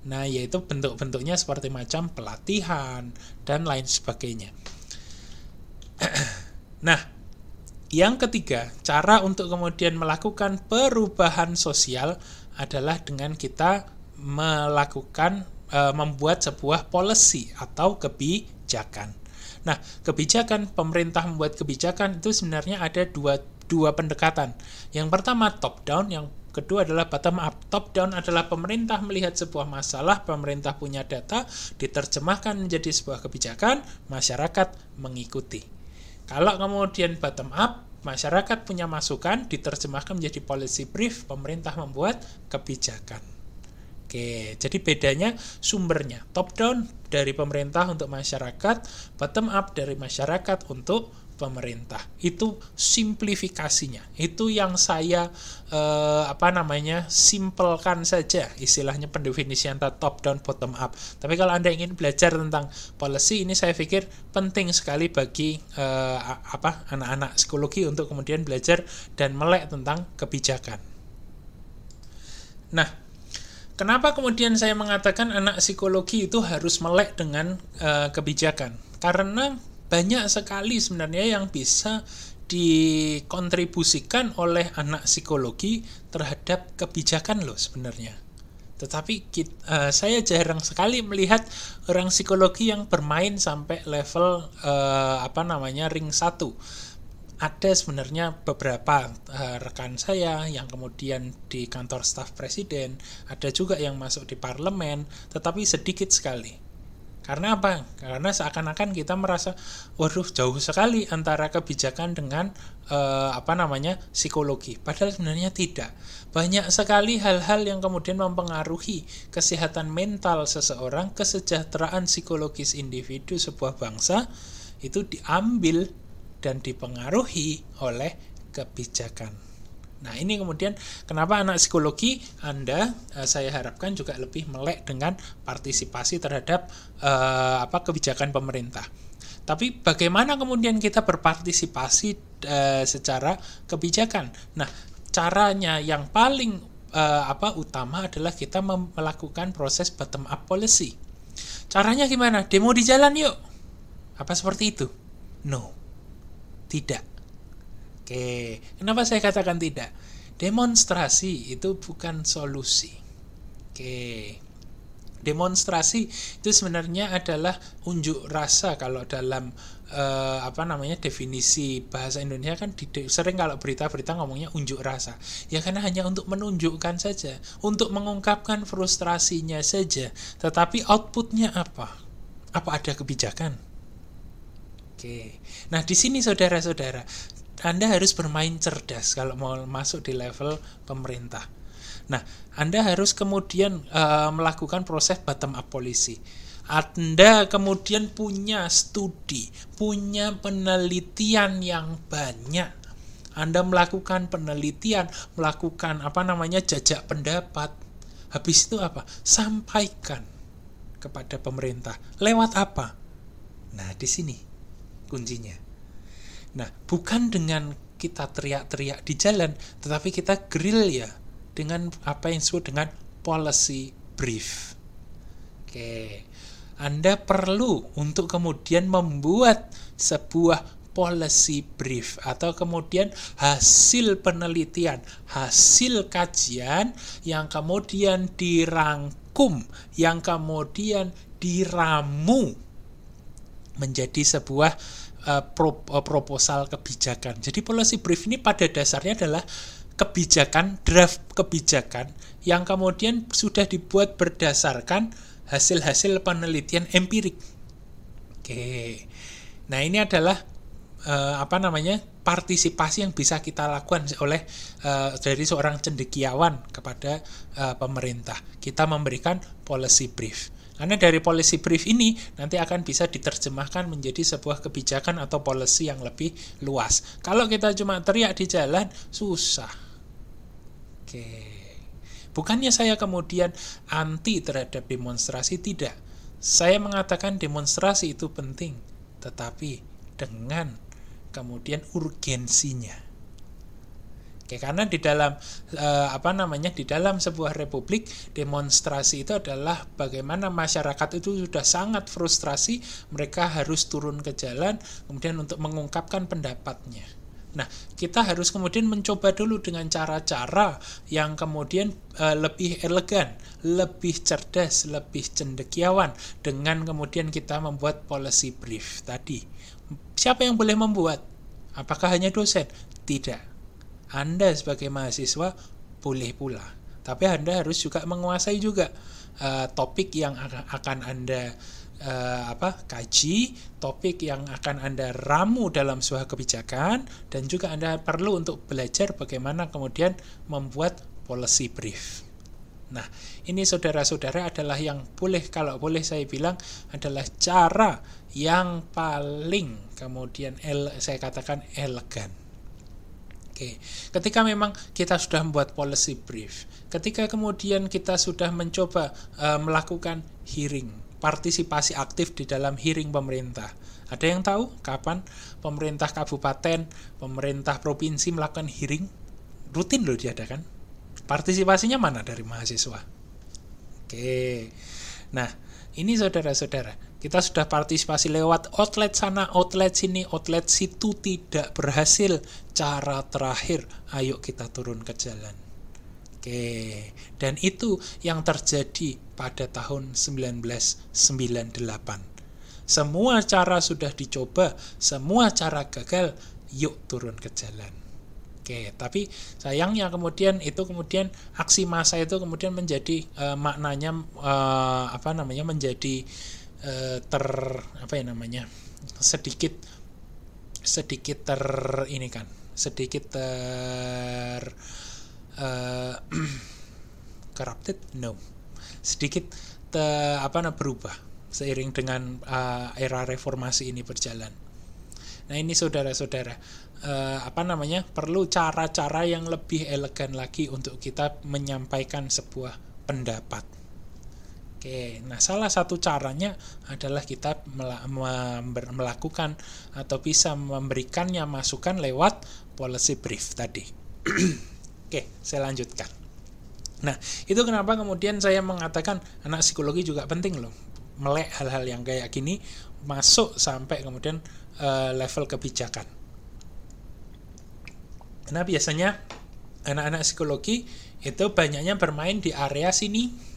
[0.05, 3.09] Nah yaitu bentuk-bentuknya seperti macam pelatihan
[3.47, 4.53] dan lain sebagainya.
[6.87, 7.14] nah
[7.95, 12.19] yang ketiga, cara untuk kemudian melakukan perubahan sosial
[12.59, 13.87] adalah dengan kita
[14.19, 19.15] melakukan e, membuat sebuah policy atau kebijakan.
[19.63, 23.39] Nah, kebijakan pemerintah membuat kebijakan itu sebenarnya ada dua
[23.71, 24.51] dua pendekatan.
[24.91, 27.63] Yang pertama top down, yang kedua adalah bottom up.
[27.71, 31.47] Top down adalah pemerintah melihat sebuah masalah, pemerintah punya data,
[31.79, 33.81] diterjemahkan menjadi sebuah kebijakan,
[34.11, 35.84] masyarakat mengikuti.
[36.25, 43.21] Kalau kemudian bottom up, masyarakat punya masukan, diterjemahkan menjadi policy brief, pemerintah membuat kebijakan.
[44.05, 46.21] Oke, jadi bedanya sumbernya.
[46.29, 48.85] Top down dari pemerintah untuk masyarakat,
[49.17, 51.99] bottom up dari masyarakat untuk pemerintah.
[52.19, 54.15] Itu simplifikasinya.
[54.15, 55.29] Itu yang saya
[55.69, 57.07] eh, apa namanya?
[57.11, 60.95] simpelkan saja istilahnya pendefinisian top down bottom up.
[60.95, 66.19] Tapi kalau Anda ingin belajar tentang policy ini saya pikir penting sekali bagi eh,
[66.51, 68.81] apa anak-anak psikologi untuk kemudian belajar
[69.19, 70.79] dan melek tentang kebijakan.
[72.75, 73.05] Nah,
[73.75, 78.79] Kenapa kemudian saya mengatakan anak psikologi itu harus melek dengan uh, kebijakan?
[79.03, 79.59] Karena
[79.95, 82.03] banyak sekali sebenarnya yang bisa
[82.51, 88.11] dikontribusikan oleh anak psikologi terhadap kebijakan loh sebenarnya.
[88.75, 91.47] Tetapi kita, uh, eh, saya jarang sekali melihat
[91.87, 96.51] orang psikologi yang bermain sampai level uh, apa namanya ring satu.
[97.39, 102.99] Ada sebenarnya beberapa uh, rekan saya yang kemudian di kantor staf presiden,
[103.31, 106.64] ada juga yang masuk di parlemen, tetapi sedikit sekali.
[107.25, 107.81] Karena apa?
[107.97, 109.57] Karena seakan-akan kita merasa,
[109.97, 112.53] waduh jauh sekali antara kebijakan dengan
[112.93, 114.77] eh, apa namanya psikologi.
[114.77, 115.89] Padahal sebenarnya tidak.
[116.29, 124.29] Banyak sekali hal-hal yang kemudian mempengaruhi kesehatan mental seseorang, kesejahteraan psikologis individu sebuah bangsa
[124.85, 125.89] itu diambil
[126.45, 128.13] dan dipengaruhi oleh
[128.53, 129.54] kebijakan.
[130.05, 130.77] Nah, ini kemudian
[131.09, 136.69] kenapa anak psikologi Anda eh, saya harapkan juga lebih melek dengan partisipasi terhadap
[137.01, 138.85] eh, apa kebijakan pemerintah.
[139.45, 142.09] Tapi bagaimana kemudian kita berpartisipasi
[142.45, 143.33] eh, secara
[143.65, 144.29] kebijakan?
[144.61, 144.69] Nah,
[145.09, 146.61] caranya yang paling
[146.93, 150.93] eh, apa utama adalah kita melakukan proses bottom up policy.
[151.65, 152.45] Caranya gimana?
[152.45, 153.35] Demo di jalan yuk.
[154.21, 154.87] Apa seperti itu?
[155.49, 155.73] No.
[156.65, 157.14] Tidak
[158.05, 159.89] Oke, kenapa saya katakan tidak?
[160.37, 162.93] Demonstrasi itu bukan solusi.
[163.73, 164.37] Oke.
[165.25, 166.05] Demonstrasi
[166.37, 167.57] itu sebenarnya adalah
[167.89, 169.49] unjuk rasa kalau dalam
[169.89, 175.17] uh, apa namanya definisi bahasa Indonesia kan di, sering kalau berita-berita ngomongnya unjuk rasa.
[175.49, 180.13] Ya karena hanya untuk menunjukkan saja, untuk mengungkapkan frustrasinya saja.
[180.45, 181.89] Tetapi outputnya apa?
[182.53, 183.57] Apa ada kebijakan?
[184.95, 185.43] Oke.
[185.75, 187.03] Nah, di sini saudara-saudara,
[187.65, 191.49] anda harus bermain cerdas kalau mau masuk di level pemerintah.
[192.05, 192.21] Nah,
[192.53, 196.21] Anda harus kemudian uh, melakukan proses bottom up policy.
[196.69, 202.69] Anda kemudian punya studi, punya penelitian yang banyak.
[203.33, 207.73] Anda melakukan penelitian, melakukan apa namanya jajak pendapat.
[208.29, 209.09] Habis itu apa?
[209.25, 210.21] Sampaikan
[211.01, 211.97] kepada pemerintah.
[212.21, 212.93] Lewat apa?
[213.73, 214.37] Nah, di sini
[215.09, 215.64] kuncinya.
[216.55, 219.51] Nah, bukan dengan kita teriak-teriak di jalan,
[219.83, 221.09] tetapi kita grill ya
[221.55, 222.87] dengan apa yang disebut dengan
[223.23, 224.75] policy brief.
[225.63, 226.23] Oke,
[226.79, 230.63] Anda perlu untuk kemudian membuat sebuah
[230.95, 236.95] policy brief atau kemudian hasil penelitian, hasil kajian
[237.27, 239.67] yang kemudian dirangkum,
[239.99, 241.11] yang kemudian
[241.43, 242.55] diramu
[243.75, 244.79] menjadi sebuah
[245.27, 247.41] uh, pro, uh, proposal kebijakan.
[247.41, 249.43] Jadi policy brief ini pada dasarnya adalah
[249.95, 252.11] kebijakan draft kebijakan
[252.43, 255.15] yang kemudian sudah dibuat berdasarkan
[255.49, 257.37] hasil-hasil penelitian empirik.
[258.41, 259.05] Oke.
[259.71, 260.37] Nah, ini adalah
[261.09, 262.01] uh, apa namanya?
[262.25, 264.41] partisipasi yang bisa kita lakukan oleh
[264.81, 267.21] uh, dari seorang cendekiawan kepada
[267.61, 268.33] uh, pemerintah.
[268.57, 270.49] Kita memberikan policy brief.
[270.75, 276.03] Karena dari policy brief ini nanti akan bisa diterjemahkan menjadi sebuah kebijakan atau policy yang
[276.03, 276.35] lebih
[276.67, 277.19] luas.
[277.23, 279.71] Kalau kita cuma teriak di jalan, susah.
[281.03, 281.27] Oke.
[282.35, 283.55] Bukannya saya kemudian
[283.87, 285.95] anti terhadap demonstrasi, tidak.
[286.43, 288.75] Saya mengatakan demonstrasi itu penting,
[289.23, 289.79] tetapi
[290.19, 290.75] dengan
[291.31, 293.04] kemudian urgensinya.
[294.45, 295.33] Oke, karena di dalam
[295.73, 302.05] eh, apa namanya di dalam sebuah republik demonstrasi itu adalah bagaimana masyarakat itu sudah sangat
[302.13, 302.77] frustrasi,
[303.09, 304.77] mereka harus turun ke jalan
[305.09, 307.01] kemudian untuk mengungkapkan pendapatnya.
[307.57, 307.65] Nah,
[307.97, 310.77] kita harus kemudian mencoba dulu dengan cara-cara
[311.09, 311.89] yang kemudian
[312.19, 313.33] uh, lebih elegan,
[313.65, 316.13] lebih cerdas, lebih cendekiawan
[316.45, 319.41] dengan kemudian kita membuat policy brief tadi.
[320.19, 321.23] Siapa yang boleh membuat?
[321.73, 322.67] Apakah hanya dosen?
[323.07, 323.54] Tidak.
[324.13, 325.55] Anda sebagai mahasiswa
[326.01, 326.61] boleh pula.
[327.05, 328.89] Tapi Anda harus juga menguasai juga
[329.41, 330.37] uh, topik yang
[330.73, 331.53] akan Anda
[332.01, 338.41] uh, apa kaji, topik yang akan Anda ramu dalam sebuah kebijakan dan juga Anda perlu
[338.41, 340.17] untuk belajar bagaimana kemudian
[340.49, 342.25] membuat policy brief.
[342.85, 343.05] Nah,
[343.49, 346.53] ini saudara-saudara adalah yang boleh kalau boleh saya bilang
[346.93, 347.97] adalah cara
[348.37, 352.44] yang paling kemudian el, saya katakan elegan.
[353.55, 353.79] Oke,
[354.11, 360.91] ketika memang kita sudah membuat policy brief, ketika kemudian kita sudah mencoba uh, melakukan hearing,
[361.23, 363.71] partisipasi aktif di dalam hearing pemerintah.
[364.11, 365.23] Ada yang tahu kapan
[365.63, 366.83] pemerintah kabupaten,
[367.15, 369.07] pemerintah provinsi melakukan hearing?
[369.71, 370.75] Rutin loh diadakan
[371.25, 373.01] Partisipasinya mana dari mahasiswa?
[374.05, 374.69] Oke.
[375.33, 375.49] Nah,
[375.97, 376.93] ini saudara-saudara,
[377.25, 382.37] kita sudah partisipasi lewat outlet sana, outlet sini, outlet situ tidak berhasil.
[382.69, 385.57] Cara terakhir, ayo kita turun ke jalan.
[386.37, 387.09] Oke,
[387.41, 391.17] dan itu yang terjadi pada tahun 1998.
[392.85, 396.37] Semua cara sudah dicoba, semua cara gagal,
[396.77, 397.89] yuk turun ke jalan.
[398.61, 399.25] Oke, tapi
[399.57, 406.21] sayangnya kemudian itu kemudian aksi massa itu kemudian menjadi uh, maknanya uh, apa namanya menjadi
[406.85, 407.45] uh, ter
[407.99, 408.69] apa ya namanya
[409.17, 409.73] sedikit
[410.85, 411.63] sedikit ter
[412.13, 412.45] ini kan
[412.77, 414.61] sedikit ter
[415.57, 416.15] uh,
[417.57, 418.37] corrupted no
[419.01, 419.49] sedikit
[419.89, 420.05] te,
[420.37, 421.15] apa namanya berubah
[421.55, 424.51] seiring dengan uh, era reformasi ini berjalan.
[425.45, 426.51] Nah ini saudara-saudara
[427.07, 433.74] uh, apa namanya perlu cara-cara yang lebih elegan lagi untuk kita menyampaikan sebuah pendapat.
[434.85, 436.53] Oke, nah salah satu caranya
[436.93, 437.65] adalah kita
[438.93, 439.57] melakukan
[439.97, 442.45] atau bisa memberikannya masukan lewat
[442.77, 443.81] policy brief tadi.
[445.09, 446.05] Oke, saya lanjutkan.
[447.01, 447.17] Nah,
[447.49, 450.69] itu kenapa kemudian saya mengatakan anak psikologi juga penting loh.
[451.17, 452.61] Melek hal-hal yang kayak gini
[453.09, 454.37] masuk sampai kemudian
[454.85, 456.05] uh, level kebijakan.
[458.45, 459.17] Karena biasanya
[459.81, 460.85] anak-anak psikologi
[461.25, 463.54] itu banyaknya bermain di area sini,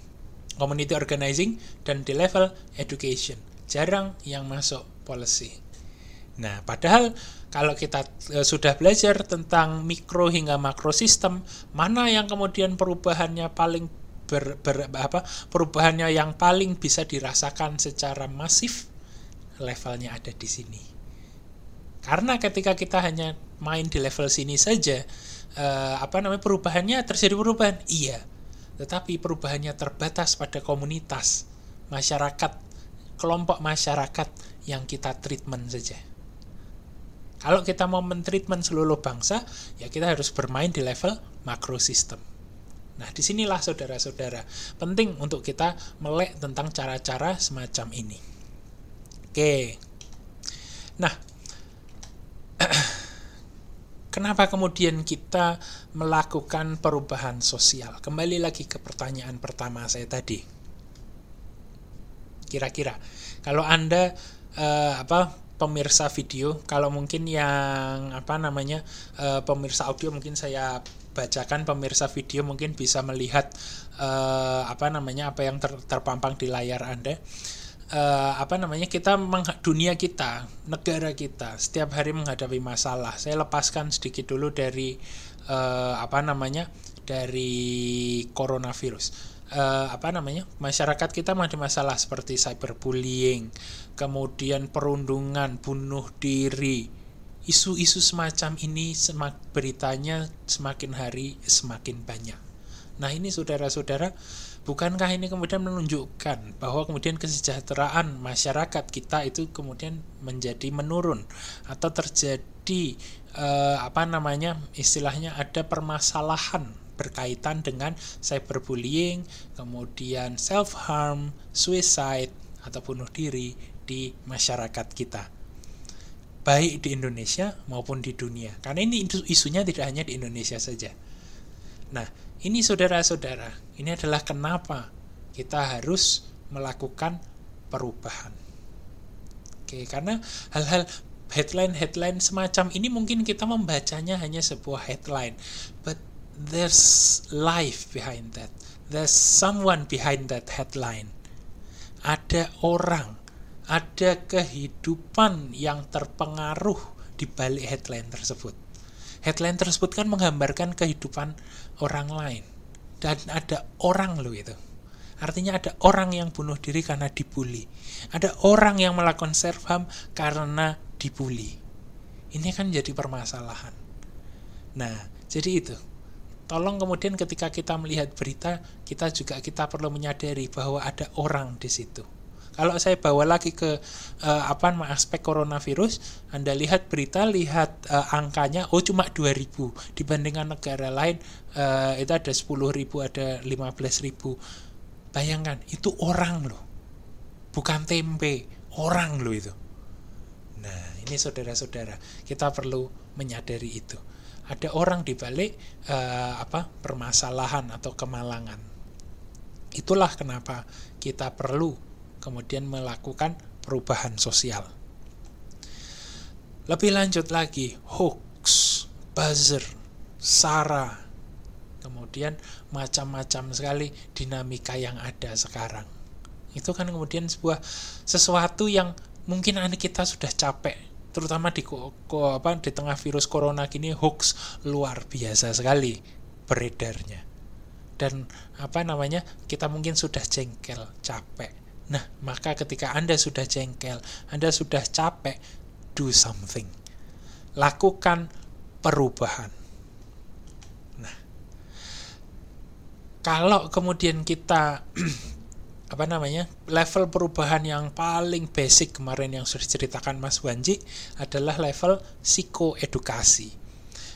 [0.59, 1.57] community organizing,
[1.87, 3.39] dan di level education.
[3.71, 5.55] Jarang yang masuk policy.
[6.39, 7.15] Nah, padahal
[7.51, 11.43] kalau kita e, sudah belajar tentang mikro hingga makro sistem,
[11.75, 13.91] mana yang kemudian perubahannya paling
[14.29, 18.87] ber, ber, apa perubahannya yang paling bisa dirasakan secara masif,
[19.59, 20.83] levelnya ada di sini.
[22.05, 25.03] Karena ketika kita hanya main di level sini saja,
[25.59, 28.23] uh, apa namanya perubahannya terjadi perubahan, iya.
[28.79, 31.51] Tetapi perubahannya terbatas pada komunitas,
[31.91, 32.55] masyarakat,
[33.19, 34.29] kelompok masyarakat
[34.71, 35.99] yang kita treatment saja.
[37.39, 39.47] Kalau kita mau mentreatment seluruh bangsa,
[39.79, 41.15] ya kita harus bermain di level
[41.47, 42.19] makro sistem.
[42.99, 44.43] Nah, di sinilah saudara-saudara,
[44.75, 48.19] penting untuk kita melek tentang cara-cara semacam ini.
[49.31, 49.79] Oke.
[50.99, 51.15] Nah,
[54.09, 55.61] Kenapa kemudian kita
[55.93, 58.01] melakukan perubahan sosial?
[58.01, 60.41] Kembali lagi ke pertanyaan pertama saya tadi.
[62.49, 62.97] Kira-kira
[63.45, 64.17] kalau Anda
[64.57, 68.81] uh, apa pemirsa video, kalau mungkin yang apa namanya
[69.21, 70.81] uh, pemirsa audio mungkin saya
[71.13, 73.53] bacakan pemirsa video mungkin bisa melihat
[74.01, 77.21] uh, apa namanya apa yang ter, terpampang di layar Anda
[77.93, 79.17] uh, apa namanya kita
[79.65, 83.17] dunia kita negara kita setiap hari menghadapi masalah.
[83.17, 84.97] Saya lepaskan sedikit dulu dari
[85.49, 86.69] uh, apa namanya
[87.09, 89.37] dari coronavirus.
[89.49, 93.49] Uh, apa namanya masyarakat kita ada masalah seperti cyberbullying,
[93.97, 96.85] kemudian perundungan, bunuh diri,
[97.49, 102.37] isu-isu semacam ini semak beritanya semakin hari semakin banyak.
[103.01, 104.13] Nah ini saudara-saudara,
[104.69, 111.25] bukankah ini kemudian menunjukkan bahwa kemudian kesejahteraan masyarakat kita itu kemudian menjadi menurun
[111.65, 113.01] atau terjadi
[113.33, 116.69] uh, apa namanya istilahnya ada permasalahan
[117.01, 119.25] berkaitan dengan cyberbullying,
[119.57, 123.57] kemudian self harm, suicide atau bunuh diri
[123.89, 125.33] di masyarakat kita.
[126.45, 128.53] Baik di Indonesia maupun di dunia.
[128.61, 130.93] Karena ini isunya tidak hanya di Indonesia saja.
[131.95, 132.05] Nah,
[132.47, 133.51] ini saudara-saudara,
[133.83, 134.95] ini adalah kenapa
[135.35, 137.19] kita harus melakukan
[137.67, 138.31] perubahan.
[139.63, 140.23] Oke, karena
[140.55, 140.87] hal-hal
[141.29, 145.37] headline-headline semacam ini mungkin kita membacanya hanya sebuah headline,
[145.85, 146.01] but
[146.39, 148.49] there's life behind that.
[148.89, 151.13] There's someone behind that headline.
[152.01, 153.21] Ada orang,
[153.69, 156.81] ada kehidupan yang terpengaruh
[157.21, 158.57] di balik headline tersebut.
[159.21, 161.37] Headline tersebut kan menggambarkan kehidupan
[161.85, 162.45] orang lain.
[162.99, 164.55] Dan ada orang loh itu.
[165.19, 167.67] Artinya ada orang yang bunuh diri karena dibully.
[168.15, 171.59] Ada orang yang melakukan self harm karena dibully.
[172.35, 173.75] Ini kan jadi permasalahan.
[174.79, 174.95] Nah,
[175.27, 175.77] jadi itu.
[176.49, 181.69] Tolong kemudian ketika kita melihat berita, kita juga kita perlu menyadari bahwa ada orang di
[181.69, 182.18] situ.
[182.59, 183.79] Kalau saya bawa lagi ke
[184.27, 190.91] uh, apa aspek coronavirus, Anda lihat berita, lihat uh, angkanya, oh cuma 2000 dibandingkan negara
[190.91, 191.23] lain
[191.55, 195.15] uh, itu ada 10.000, ada 15.000.
[195.15, 196.63] Bayangkan, itu orang loh.
[197.55, 199.55] Bukan tempe, orang loh itu.
[200.59, 201.95] Nah, ini saudara-saudara,
[202.27, 203.95] kita perlu menyadari itu.
[204.51, 205.55] Ada orang di balik
[205.95, 208.59] uh, apa permasalahan atau kemalangan.
[209.79, 210.67] Itulah kenapa
[210.99, 211.88] kita perlu
[212.29, 214.69] kemudian melakukan perubahan sosial.
[216.69, 218.85] Lebih lanjut lagi, hoax,
[219.17, 219.65] buzzer,
[220.21, 220.93] sara,
[221.81, 222.37] kemudian
[222.69, 225.89] macam-macam sekali dinamika yang ada sekarang.
[226.53, 227.57] Itu kan kemudian sebuah
[228.05, 228.93] sesuatu yang
[229.25, 230.77] mungkin anak kita sudah capek
[231.13, 231.91] terutama di ko,
[232.37, 234.37] apa di tengah virus corona kini hoax
[234.69, 235.97] luar biasa sekali
[236.45, 237.25] beredarnya
[237.99, 238.25] dan
[238.63, 241.51] apa namanya kita mungkin sudah jengkel capek
[241.89, 243.99] nah maka ketika anda sudah jengkel
[244.33, 245.41] anda sudah capek
[245.97, 246.69] do something
[247.57, 248.29] lakukan
[248.85, 249.51] perubahan
[251.01, 251.17] nah
[253.25, 254.85] kalau kemudian kita
[255.89, 260.77] apa namanya level perubahan yang paling basic kemarin yang sudah diceritakan Mas Wanji
[261.17, 263.58] adalah level psikoedukasi.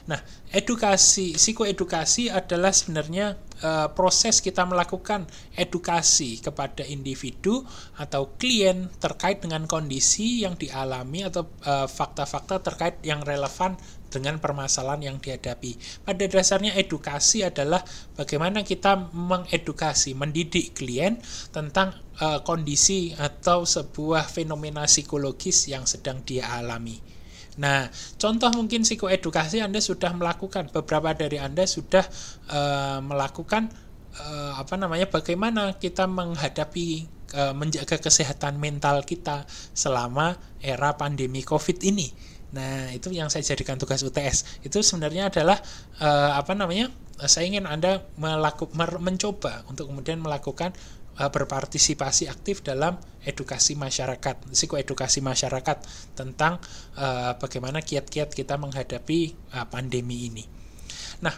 [0.03, 0.19] Nah,
[0.51, 7.63] edukasi psikoedukasi adalah sebenarnya uh, proses kita melakukan edukasi kepada individu
[7.95, 13.79] atau klien terkait dengan kondisi yang dialami atau eh, fakta-fakta terkait yang relevan
[14.13, 16.05] dengan permasalahan yang dihadapi.
[16.05, 17.81] Pada dasarnya edukasi adalah
[18.13, 21.17] bagaimana kita mengedukasi, mendidik klien
[21.49, 27.12] tentang uh, kondisi atau sebuah fenomena psikologis yang sedang dia alami.
[27.61, 32.05] Nah, contoh mungkin psikoedukasi Anda sudah melakukan, beberapa dari Anda sudah
[32.49, 33.69] uh, melakukan
[34.17, 37.05] uh, apa namanya bagaimana kita menghadapi
[37.37, 39.45] uh, menjaga kesehatan mental kita
[39.77, 42.09] selama era pandemi Covid ini
[42.53, 44.61] Nah, itu yang saya jadikan tugas UTS.
[44.61, 45.57] Itu sebenarnya adalah
[46.01, 46.93] uh, apa namanya?
[47.23, 50.75] Saya ingin Anda melakukan mencoba untuk kemudian melakukan
[51.17, 55.79] berpartisipasi aktif dalam edukasi masyarakat, psikoedukasi masyarakat
[56.17, 56.59] tentang
[56.97, 60.45] uh, bagaimana kiat-kiat kita menghadapi uh, pandemi ini.
[61.21, 61.37] Nah,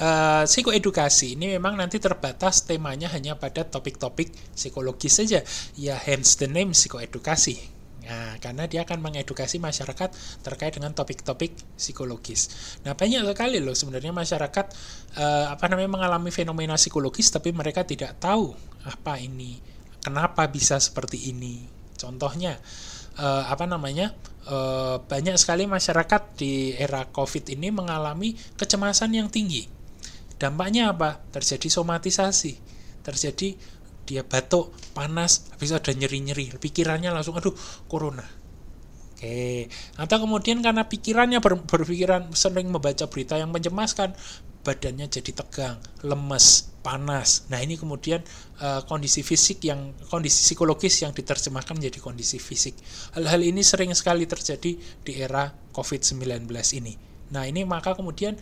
[0.00, 5.42] uh, psikoedukasi ini memang nanti terbatas temanya hanya pada topik-topik psikologis saja.
[5.74, 7.79] Ya, hence the name psikoedukasi
[8.10, 10.10] Nah, karena dia akan mengedukasi masyarakat
[10.42, 12.50] terkait dengan topik-topik psikologis.
[12.82, 14.66] Nah, banyak sekali loh sebenarnya masyarakat
[15.14, 18.50] eh, apa namanya mengalami fenomena psikologis tapi mereka tidak tahu
[18.82, 19.62] apa ini,
[20.02, 21.62] kenapa bisa seperti ini.
[21.94, 22.58] Contohnya
[23.14, 24.10] eh, apa namanya?
[24.50, 29.70] Eh, banyak sekali masyarakat di era Covid ini mengalami kecemasan yang tinggi.
[30.34, 31.22] Dampaknya apa?
[31.30, 32.58] Terjadi somatisasi,
[33.06, 33.54] terjadi
[34.10, 36.58] dia batuk panas habis ada nyeri-nyeri.
[36.58, 37.54] Pikirannya langsung aduh
[37.86, 38.26] corona.
[39.14, 39.70] Oke.
[39.94, 44.18] Atau kemudian karena pikirannya ber, berpikiran sering membaca berita yang mencemaskan
[44.66, 47.46] badannya jadi tegang lemes panas.
[47.52, 48.20] Nah ini kemudian
[48.60, 52.74] uh, kondisi fisik yang kondisi psikologis yang diterjemahkan menjadi kondisi fisik.
[53.14, 56.48] Hal-hal ini sering sekali terjadi di era COVID-19
[56.80, 56.92] ini.
[57.30, 58.34] Nah ini maka kemudian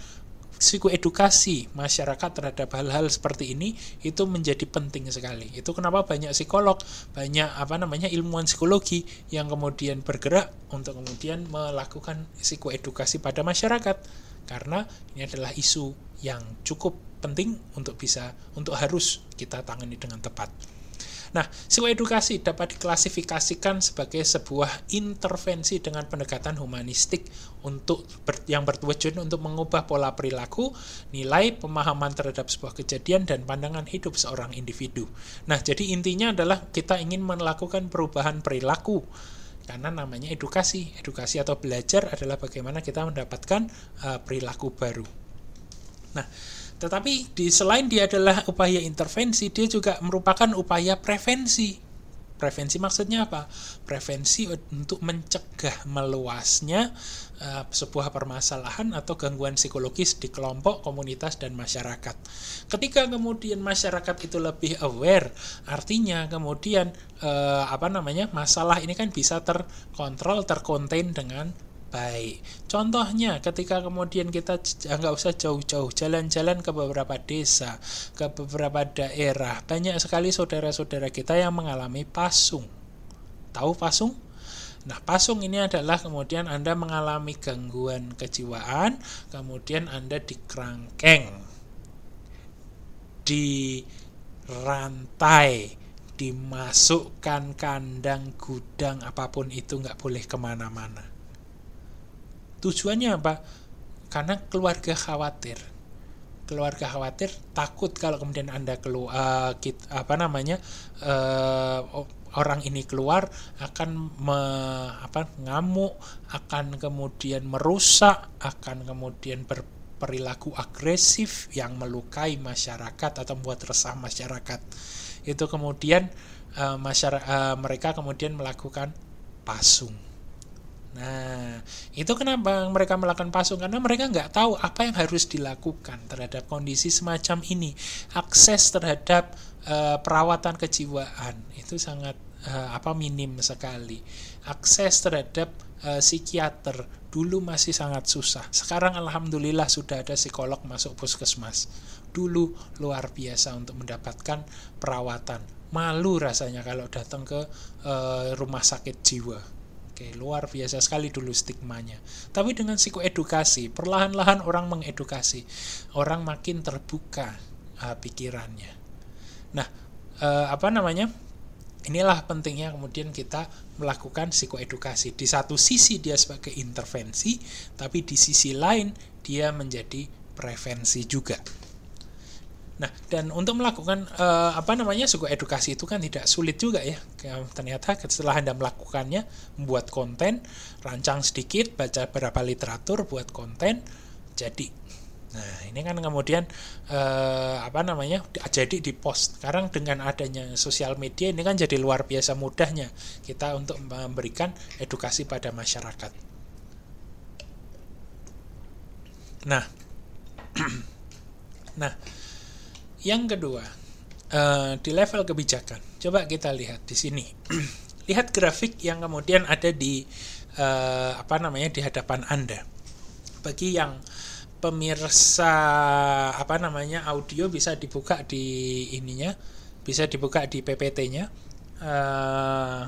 [0.58, 5.48] psikoedukasi masyarakat terhadap hal-hal seperti ini itu menjadi penting sekali.
[5.54, 6.82] Itu kenapa banyak psikolog,
[7.14, 13.96] banyak apa namanya ilmuwan psikologi yang kemudian bergerak untuk kemudian melakukan psikoedukasi pada masyarakat
[14.50, 14.84] karena
[15.14, 15.94] ini adalah isu
[16.24, 20.77] yang cukup penting untuk bisa untuk harus kita tangani dengan tepat.
[21.36, 27.28] Nah, psikoedukasi dapat diklasifikasikan sebagai sebuah intervensi dengan pendekatan humanistik
[27.66, 30.72] untuk ber, yang bertujuan untuk mengubah pola perilaku,
[31.12, 35.04] nilai, pemahaman terhadap sebuah kejadian dan pandangan hidup seorang individu.
[35.50, 39.04] Nah, jadi intinya adalah kita ingin melakukan perubahan perilaku
[39.68, 40.96] karena namanya edukasi.
[40.96, 43.68] Edukasi atau belajar adalah bagaimana kita mendapatkan
[44.08, 45.04] uh, perilaku baru.
[46.16, 46.24] Nah,
[46.78, 51.90] tetapi di selain dia adalah upaya intervensi, dia juga merupakan upaya prevensi.
[52.38, 53.50] Prevensi maksudnya apa?
[53.82, 56.94] Prevensi untuk mencegah meluasnya
[57.42, 62.14] uh, sebuah permasalahan atau gangguan psikologis di kelompok, komunitas, dan masyarakat.
[62.70, 65.34] Ketika kemudian masyarakat itu lebih aware,
[65.66, 66.94] artinya kemudian
[67.26, 71.50] uh, apa namanya masalah ini kan bisa terkontrol, terkontain dengan
[71.88, 72.44] baik.
[72.68, 77.80] Contohnya ketika kemudian kita nggak usah jauh-jauh jalan-jalan ke beberapa desa,
[78.14, 82.68] ke beberapa daerah, banyak sekali saudara-saudara kita yang mengalami pasung.
[83.56, 84.12] Tahu pasung?
[84.88, 88.96] Nah, pasung ini adalah kemudian Anda mengalami gangguan kejiwaan,
[89.28, 91.44] kemudian Anda dikerangkeng,
[94.48, 95.76] rantai,
[96.16, 101.17] dimasukkan kandang, gudang, apa pun itu nggak boleh ke mana-mana
[102.58, 103.38] Tujuannya apa?
[104.10, 105.58] Karena keluarga khawatir.
[106.48, 109.52] Keluarga khawatir takut kalau kemudian Anda keluar uh,
[109.92, 110.58] apa namanya?
[110.98, 113.28] Uh, orang ini keluar
[113.62, 113.88] akan
[114.18, 114.40] me,
[114.90, 115.94] apa ngamuk,
[116.34, 124.60] akan kemudian merusak, akan kemudian berperilaku agresif yang melukai masyarakat atau membuat resah masyarakat.
[125.28, 126.08] Itu kemudian
[126.56, 128.96] uh, masyarakat uh, mereka kemudian melakukan
[129.44, 130.07] pasung
[130.98, 131.62] Nah,
[131.94, 136.90] itu kenapa mereka melakukan pasung karena mereka nggak tahu apa yang harus dilakukan terhadap kondisi
[136.90, 137.70] semacam ini.
[138.18, 139.30] Akses terhadap
[139.70, 142.18] uh, perawatan kejiwaan itu sangat
[142.50, 144.02] uh, apa minim sekali.
[144.50, 145.54] Akses terhadap
[145.86, 146.82] uh, psikiater
[147.14, 148.42] dulu masih sangat susah.
[148.50, 151.70] Sekarang alhamdulillah sudah ada psikolog masuk puskesmas.
[152.10, 154.42] Dulu luar biasa untuk mendapatkan
[154.82, 155.46] perawatan.
[155.70, 157.38] Malu rasanya kalau datang ke
[157.86, 159.57] uh, rumah sakit jiwa
[159.98, 161.98] Oke, luar biasa sekali dulu stigmanya.
[162.30, 165.42] Tapi dengan psikoedukasi, perlahan-lahan orang mengedukasi.
[165.98, 167.34] Orang makin terbuka
[167.82, 168.70] uh, pikirannya.
[169.58, 169.66] Nah,
[170.22, 171.10] uh, apa namanya?
[171.90, 173.50] Inilah pentingnya kemudian kita
[173.82, 175.18] melakukan psikoedukasi.
[175.18, 177.34] Di satu sisi dia sebagai intervensi,
[177.74, 178.94] tapi di sisi lain
[179.26, 180.06] dia menjadi
[180.38, 181.42] prevensi juga.
[182.78, 186.94] Nah, dan untuk melakukan uh, apa namanya suku edukasi itu kan tidak sulit juga ya.
[187.50, 189.26] Ternyata setelah Anda melakukannya,
[189.58, 190.46] membuat konten,
[190.86, 193.82] rancang sedikit, baca beberapa literatur, buat konten,
[194.38, 194.70] jadi.
[195.28, 196.46] Nah, ini kan kemudian
[196.88, 198.22] uh, apa namanya?
[198.48, 199.42] jadi di post.
[199.42, 202.88] Sekarang dengan adanya sosial media ini kan jadi luar biasa mudahnya
[203.26, 206.14] kita untuk memberikan edukasi pada masyarakat.
[209.50, 209.64] Nah,
[211.82, 211.92] nah,
[213.08, 213.64] yang kedua,
[214.36, 217.24] uh, di level kebijakan, coba kita lihat di sini.
[218.08, 220.04] lihat grafik yang kemudian ada di
[220.60, 222.60] uh, apa namanya di hadapan Anda.
[223.40, 223.96] Bagi yang
[224.58, 225.54] pemirsa
[226.36, 229.32] apa namanya audio bisa dibuka di ininya,
[229.84, 231.24] bisa dibuka di PPT-nya.
[231.78, 232.82] Uh, eh,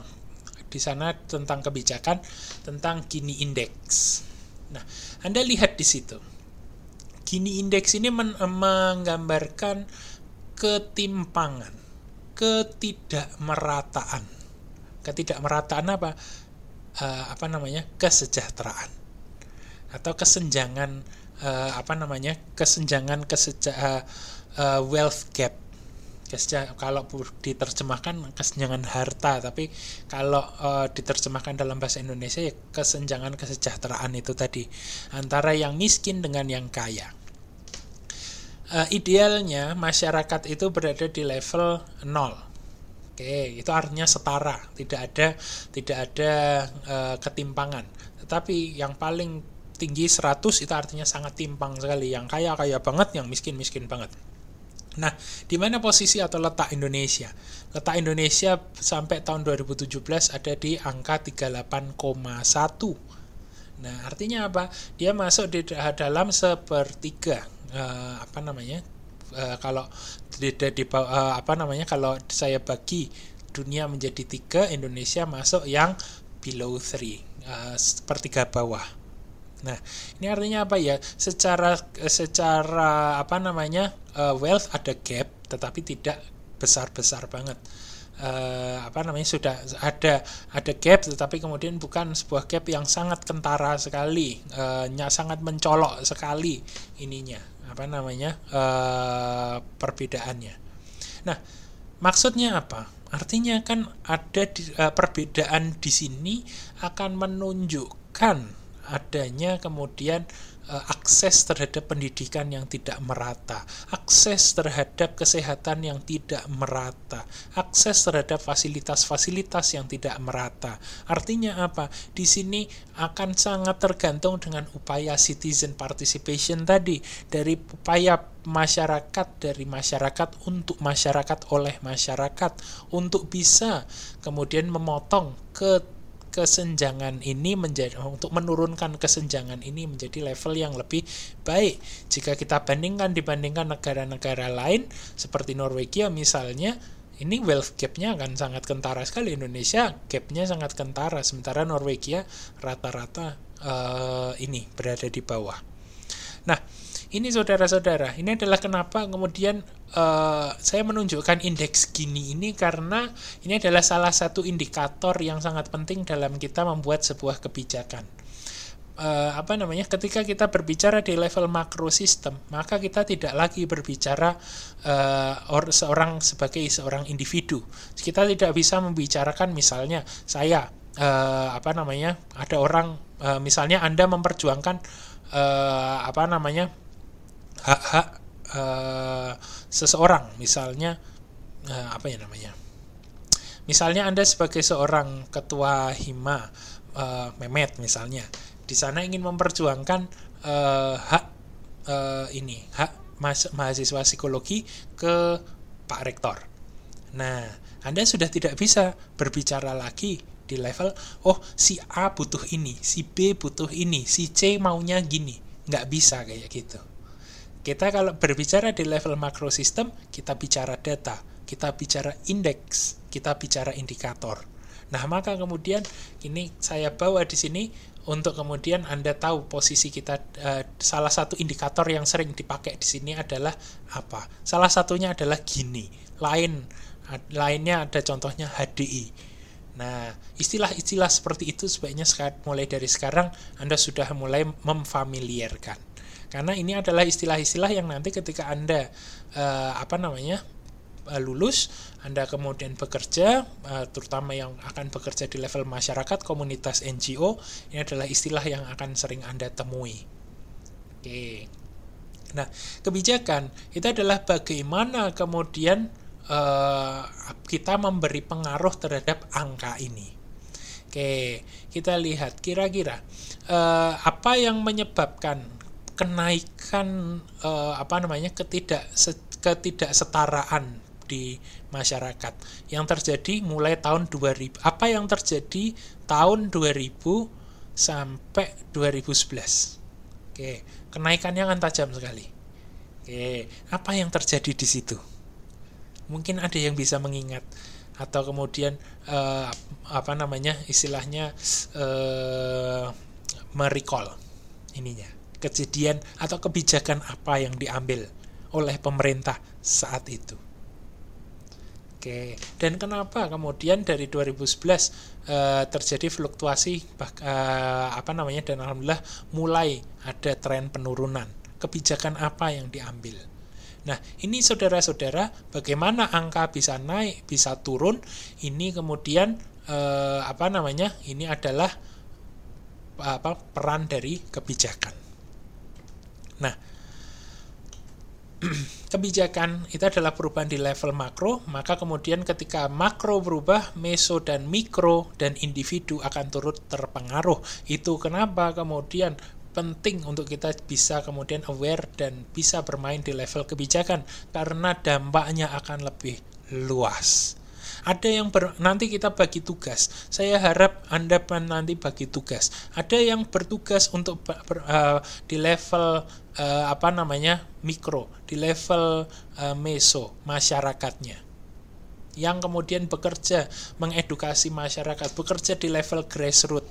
[0.70, 2.22] di sana tentang kebijakan,
[2.62, 3.78] tentang Gini Index.
[4.70, 4.82] Nah,
[5.26, 6.18] Anda lihat di situ
[7.30, 9.86] Gini indeks ini men menggambarkan
[10.60, 11.72] ketimpangan,
[12.36, 14.28] ketidakmerataan.
[15.00, 16.12] Ketidakmerataan apa?
[17.00, 17.88] Uh, apa namanya?
[17.96, 19.00] kesejahteraan
[19.90, 21.00] atau kesenjangan
[21.40, 22.36] uh, apa namanya?
[22.52, 24.02] kesenjangan keseja uh,
[24.60, 25.56] uh, wealth gap
[26.30, 27.10] Keseja, kalau
[27.42, 29.66] diterjemahkan kesenjangan harta tapi
[30.06, 34.62] kalau uh, diterjemahkan dalam bahasa Indonesia ya kesenjangan kesejahteraan itu tadi
[35.10, 37.10] antara yang miskin dengan yang kaya
[38.70, 42.50] uh, idealnya masyarakat itu berada di level 0
[43.20, 45.36] Oke, itu artinya setara, tidak ada
[45.68, 46.32] tidak ada
[46.88, 47.84] uh, ketimpangan.
[48.24, 49.44] Tetapi yang paling
[49.76, 52.16] tinggi 100 itu artinya sangat timpang sekali.
[52.16, 54.08] Yang kaya kaya banget, yang miskin miskin banget.
[54.96, 55.12] Nah,
[55.44, 57.28] di mana posisi atau letak Indonesia?
[57.76, 60.00] Letak Indonesia sampai tahun 2017
[60.32, 63.84] ada di angka 38,1.
[63.84, 64.72] Nah, artinya apa?
[64.96, 68.82] Dia masuk di dalam sepertiga uh, apa namanya?
[69.30, 69.86] Uh, kalau
[70.38, 71.86] di, di, uh, apa namanya?
[71.86, 73.10] Kalau saya bagi
[73.50, 75.94] dunia menjadi tiga, Indonesia masuk yang
[76.40, 78.82] below three, uh, sepertiga bawah.
[79.60, 79.76] Nah,
[80.18, 80.96] ini artinya apa ya?
[80.98, 81.76] Secara
[82.08, 83.92] secara apa namanya?
[84.10, 86.18] Uh, wealth ada gap, tetapi tidak
[86.58, 87.56] besar-besar banget
[88.20, 90.20] uh, apa namanya sudah ada
[90.52, 96.60] ada gap tetapi kemudian bukan sebuah gap yang sangat kentara sekali uh, sangat mencolok sekali
[97.00, 97.40] ininya
[97.70, 100.54] apa namanya uh, perbedaannya.
[101.24, 101.38] Nah
[102.02, 102.90] maksudnya apa?
[103.10, 106.34] Artinya kan ada di, uh, perbedaan di sini
[106.82, 108.38] akan menunjukkan
[108.90, 110.26] adanya kemudian
[110.70, 117.26] akses terhadap pendidikan yang tidak merata, akses terhadap kesehatan yang tidak merata,
[117.58, 120.78] akses terhadap fasilitas-fasilitas yang tidak merata.
[121.10, 121.90] Artinya apa?
[122.14, 122.70] Di sini
[123.00, 131.52] akan sangat tergantung dengan upaya citizen participation tadi, dari upaya masyarakat dari masyarakat untuk masyarakat
[131.52, 132.52] oleh masyarakat
[132.96, 133.84] untuk bisa
[134.24, 135.99] kemudian memotong ke
[136.30, 141.02] kesenjangan ini menjadi untuk menurunkan kesenjangan ini menjadi level yang lebih
[141.42, 141.82] baik.
[142.10, 144.86] Jika kita bandingkan dibandingkan negara-negara lain
[145.18, 146.78] seperti Norwegia misalnya,
[147.20, 149.36] ini wealth gap-nya akan sangat kentara sekali.
[149.36, 152.24] Indonesia gap-nya sangat kentara, sementara Norwegia
[152.64, 155.58] rata-rata uh, ini berada di bawah.
[156.48, 156.56] Nah,
[157.10, 159.66] ini saudara-saudara, ini adalah kenapa kemudian
[159.98, 163.10] uh, saya menunjukkan indeks gini ini karena
[163.42, 168.06] ini adalah salah satu indikator yang sangat penting dalam kita membuat sebuah kebijakan.
[169.00, 169.90] Uh, apa namanya?
[169.90, 174.36] Ketika kita berbicara di level makro sistem, maka kita tidak lagi berbicara
[174.86, 177.64] uh, or, seorang sebagai seorang individu.
[177.96, 180.68] Kita tidak bisa membicarakan misalnya saya
[181.00, 182.22] uh, apa namanya?
[182.38, 184.76] Ada orang uh, misalnya Anda memperjuangkan
[185.32, 186.70] uh, apa namanya?
[187.64, 188.20] Hak-hak
[188.54, 189.32] uh,
[189.70, 190.34] seseorang.
[190.36, 190.98] Misalnya
[191.68, 192.52] uh, apa ya namanya?
[193.68, 196.50] Misalnya anda sebagai seorang ketua hima
[196.96, 198.26] uh, Mehmet misalnya
[198.66, 200.00] di sana ingin memperjuangkan
[200.46, 201.24] uh, hak
[201.86, 203.22] uh, ini hak
[203.54, 204.64] mahasiswa psikologi
[204.96, 205.38] ke
[205.86, 206.38] Pak Rektor.
[207.14, 207.46] Nah
[207.86, 210.18] anda sudah tidak bisa berbicara lagi
[210.50, 210.90] di level
[211.30, 215.38] oh si A butuh ini si B butuh ini si C maunya gini.
[215.70, 216.80] Nggak bisa kayak gitu
[217.60, 223.76] kita kalau berbicara di level makro sistem, kita bicara data, kita bicara indeks, kita bicara
[223.76, 224.40] indikator.
[224.90, 225.84] Nah, maka kemudian
[226.26, 227.70] ini saya bawa di sini
[228.10, 233.12] untuk kemudian Anda tahu posisi kita uh, salah satu indikator yang sering dipakai di sini
[233.14, 233.54] adalah
[233.94, 234.26] apa?
[234.42, 235.86] Salah satunya adalah gini.
[236.18, 236.64] Lain
[237.34, 239.30] lainnya ada contohnya HDI.
[239.78, 242.06] Nah, istilah-istilah seperti itu sebaiknya
[242.44, 245.89] mulai dari sekarang Anda sudah mulai memfamiliarkan.
[246.30, 248.86] Karena ini adalah istilah-istilah yang nanti ketika Anda
[249.34, 250.38] uh, apa namanya?
[251.10, 251.74] Uh, lulus,
[252.06, 257.42] Anda kemudian bekerja, uh, terutama yang akan bekerja di level masyarakat, komunitas NGO,
[257.74, 260.06] ini adalah istilah yang akan sering Anda temui.
[261.02, 261.50] Oke.
[262.38, 262.46] Nah,
[262.86, 265.90] kebijakan itu adalah bagaimana kemudian
[266.30, 267.02] uh,
[267.42, 270.14] kita memberi pengaruh terhadap angka ini.
[270.90, 272.98] Oke, kita lihat kira-kira
[273.46, 275.42] uh, apa yang menyebabkan
[276.00, 278.88] kenaikan uh, apa namanya ketidak
[279.44, 281.36] ketidaksetaraan di
[281.68, 282.32] masyarakat.
[282.72, 285.76] Yang terjadi mulai tahun 2000 apa yang terjadi
[286.08, 286.96] tahun 2000
[287.76, 289.78] sampai 2011
[290.34, 290.52] oke
[290.92, 292.24] kenaikannya kan tajam sekali.
[293.04, 294.96] Oke apa yang terjadi di situ?
[296.08, 297.44] Mungkin ada yang bisa mengingat
[298.00, 298.80] atau kemudian
[299.12, 299.52] uh,
[299.92, 301.36] apa namanya istilahnya
[301.76, 302.88] uh,
[303.52, 304.16] merecall
[304.72, 308.06] ininya kejadian atau kebijakan apa yang diambil
[308.52, 310.36] oleh pemerintah saat itu.
[312.00, 319.04] Oke, dan kenapa kemudian dari 2011 eh, terjadi fluktuasi bah, eh, apa namanya dan alhamdulillah
[319.36, 321.28] mulai ada tren penurunan.
[321.60, 323.20] Kebijakan apa yang diambil?
[323.84, 328.00] Nah, ini saudara-saudara, bagaimana angka bisa naik, bisa turun?
[328.40, 329.36] Ini kemudian
[329.68, 330.96] eh, apa namanya?
[331.04, 331.68] Ini adalah
[332.96, 334.99] apa peran dari kebijakan.
[336.40, 336.54] Nah,
[338.92, 345.12] kebijakan itu adalah perubahan di level makro, maka kemudian ketika makro berubah, meso dan mikro
[345.20, 347.40] dan individu akan turut terpengaruh.
[347.68, 354.06] Itu kenapa kemudian penting untuk kita bisa kemudian aware dan bisa bermain di level kebijakan
[354.30, 356.22] karena dampaknya akan lebih
[356.54, 357.39] luas.
[357.80, 360.08] Ada yang ber, nanti kita bagi tugas.
[360.12, 362.52] Saya harap Anda nanti bagi tugas.
[362.76, 366.04] Ada yang bertugas untuk ber, uh, di level
[366.36, 369.08] uh, apa namanya mikro, di level
[369.40, 371.16] uh, meso masyarakatnya.
[372.20, 373.48] Yang kemudian bekerja
[373.80, 376.68] mengedukasi masyarakat, bekerja di level grassroots.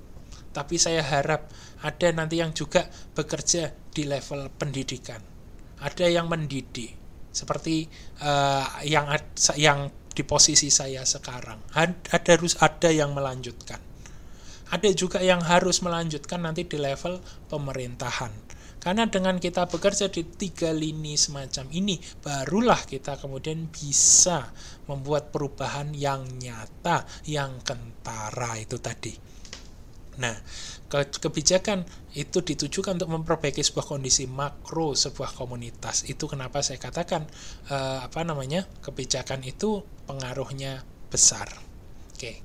[0.49, 1.49] Tapi saya harap
[1.85, 5.21] ada nanti yang juga bekerja di level pendidikan.
[5.79, 6.99] Ada yang mendidik
[7.29, 7.85] seperti
[8.25, 9.05] uh, yang
[9.55, 11.73] yang di posisi saya sekarang.
[11.75, 13.79] Ada harus ada yang melanjutkan.
[14.69, 17.17] Ada juga yang harus melanjutkan nanti di level
[17.49, 18.31] pemerintahan.
[18.79, 24.55] Karena dengan kita bekerja di tiga lini semacam ini, barulah kita kemudian bisa
[24.87, 29.11] membuat perubahan yang nyata, yang kentara itu tadi.
[30.19, 30.35] Nah,
[30.89, 31.85] ke kebijakan
[32.17, 36.09] itu ditujukan untuk memperbaiki sebuah kondisi makro sebuah komunitas.
[36.09, 37.29] Itu kenapa saya katakan
[37.69, 38.65] uh, apa namanya?
[38.81, 40.81] kebijakan itu pengaruhnya
[41.13, 41.45] besar.
[42.09, 42.41] Oke.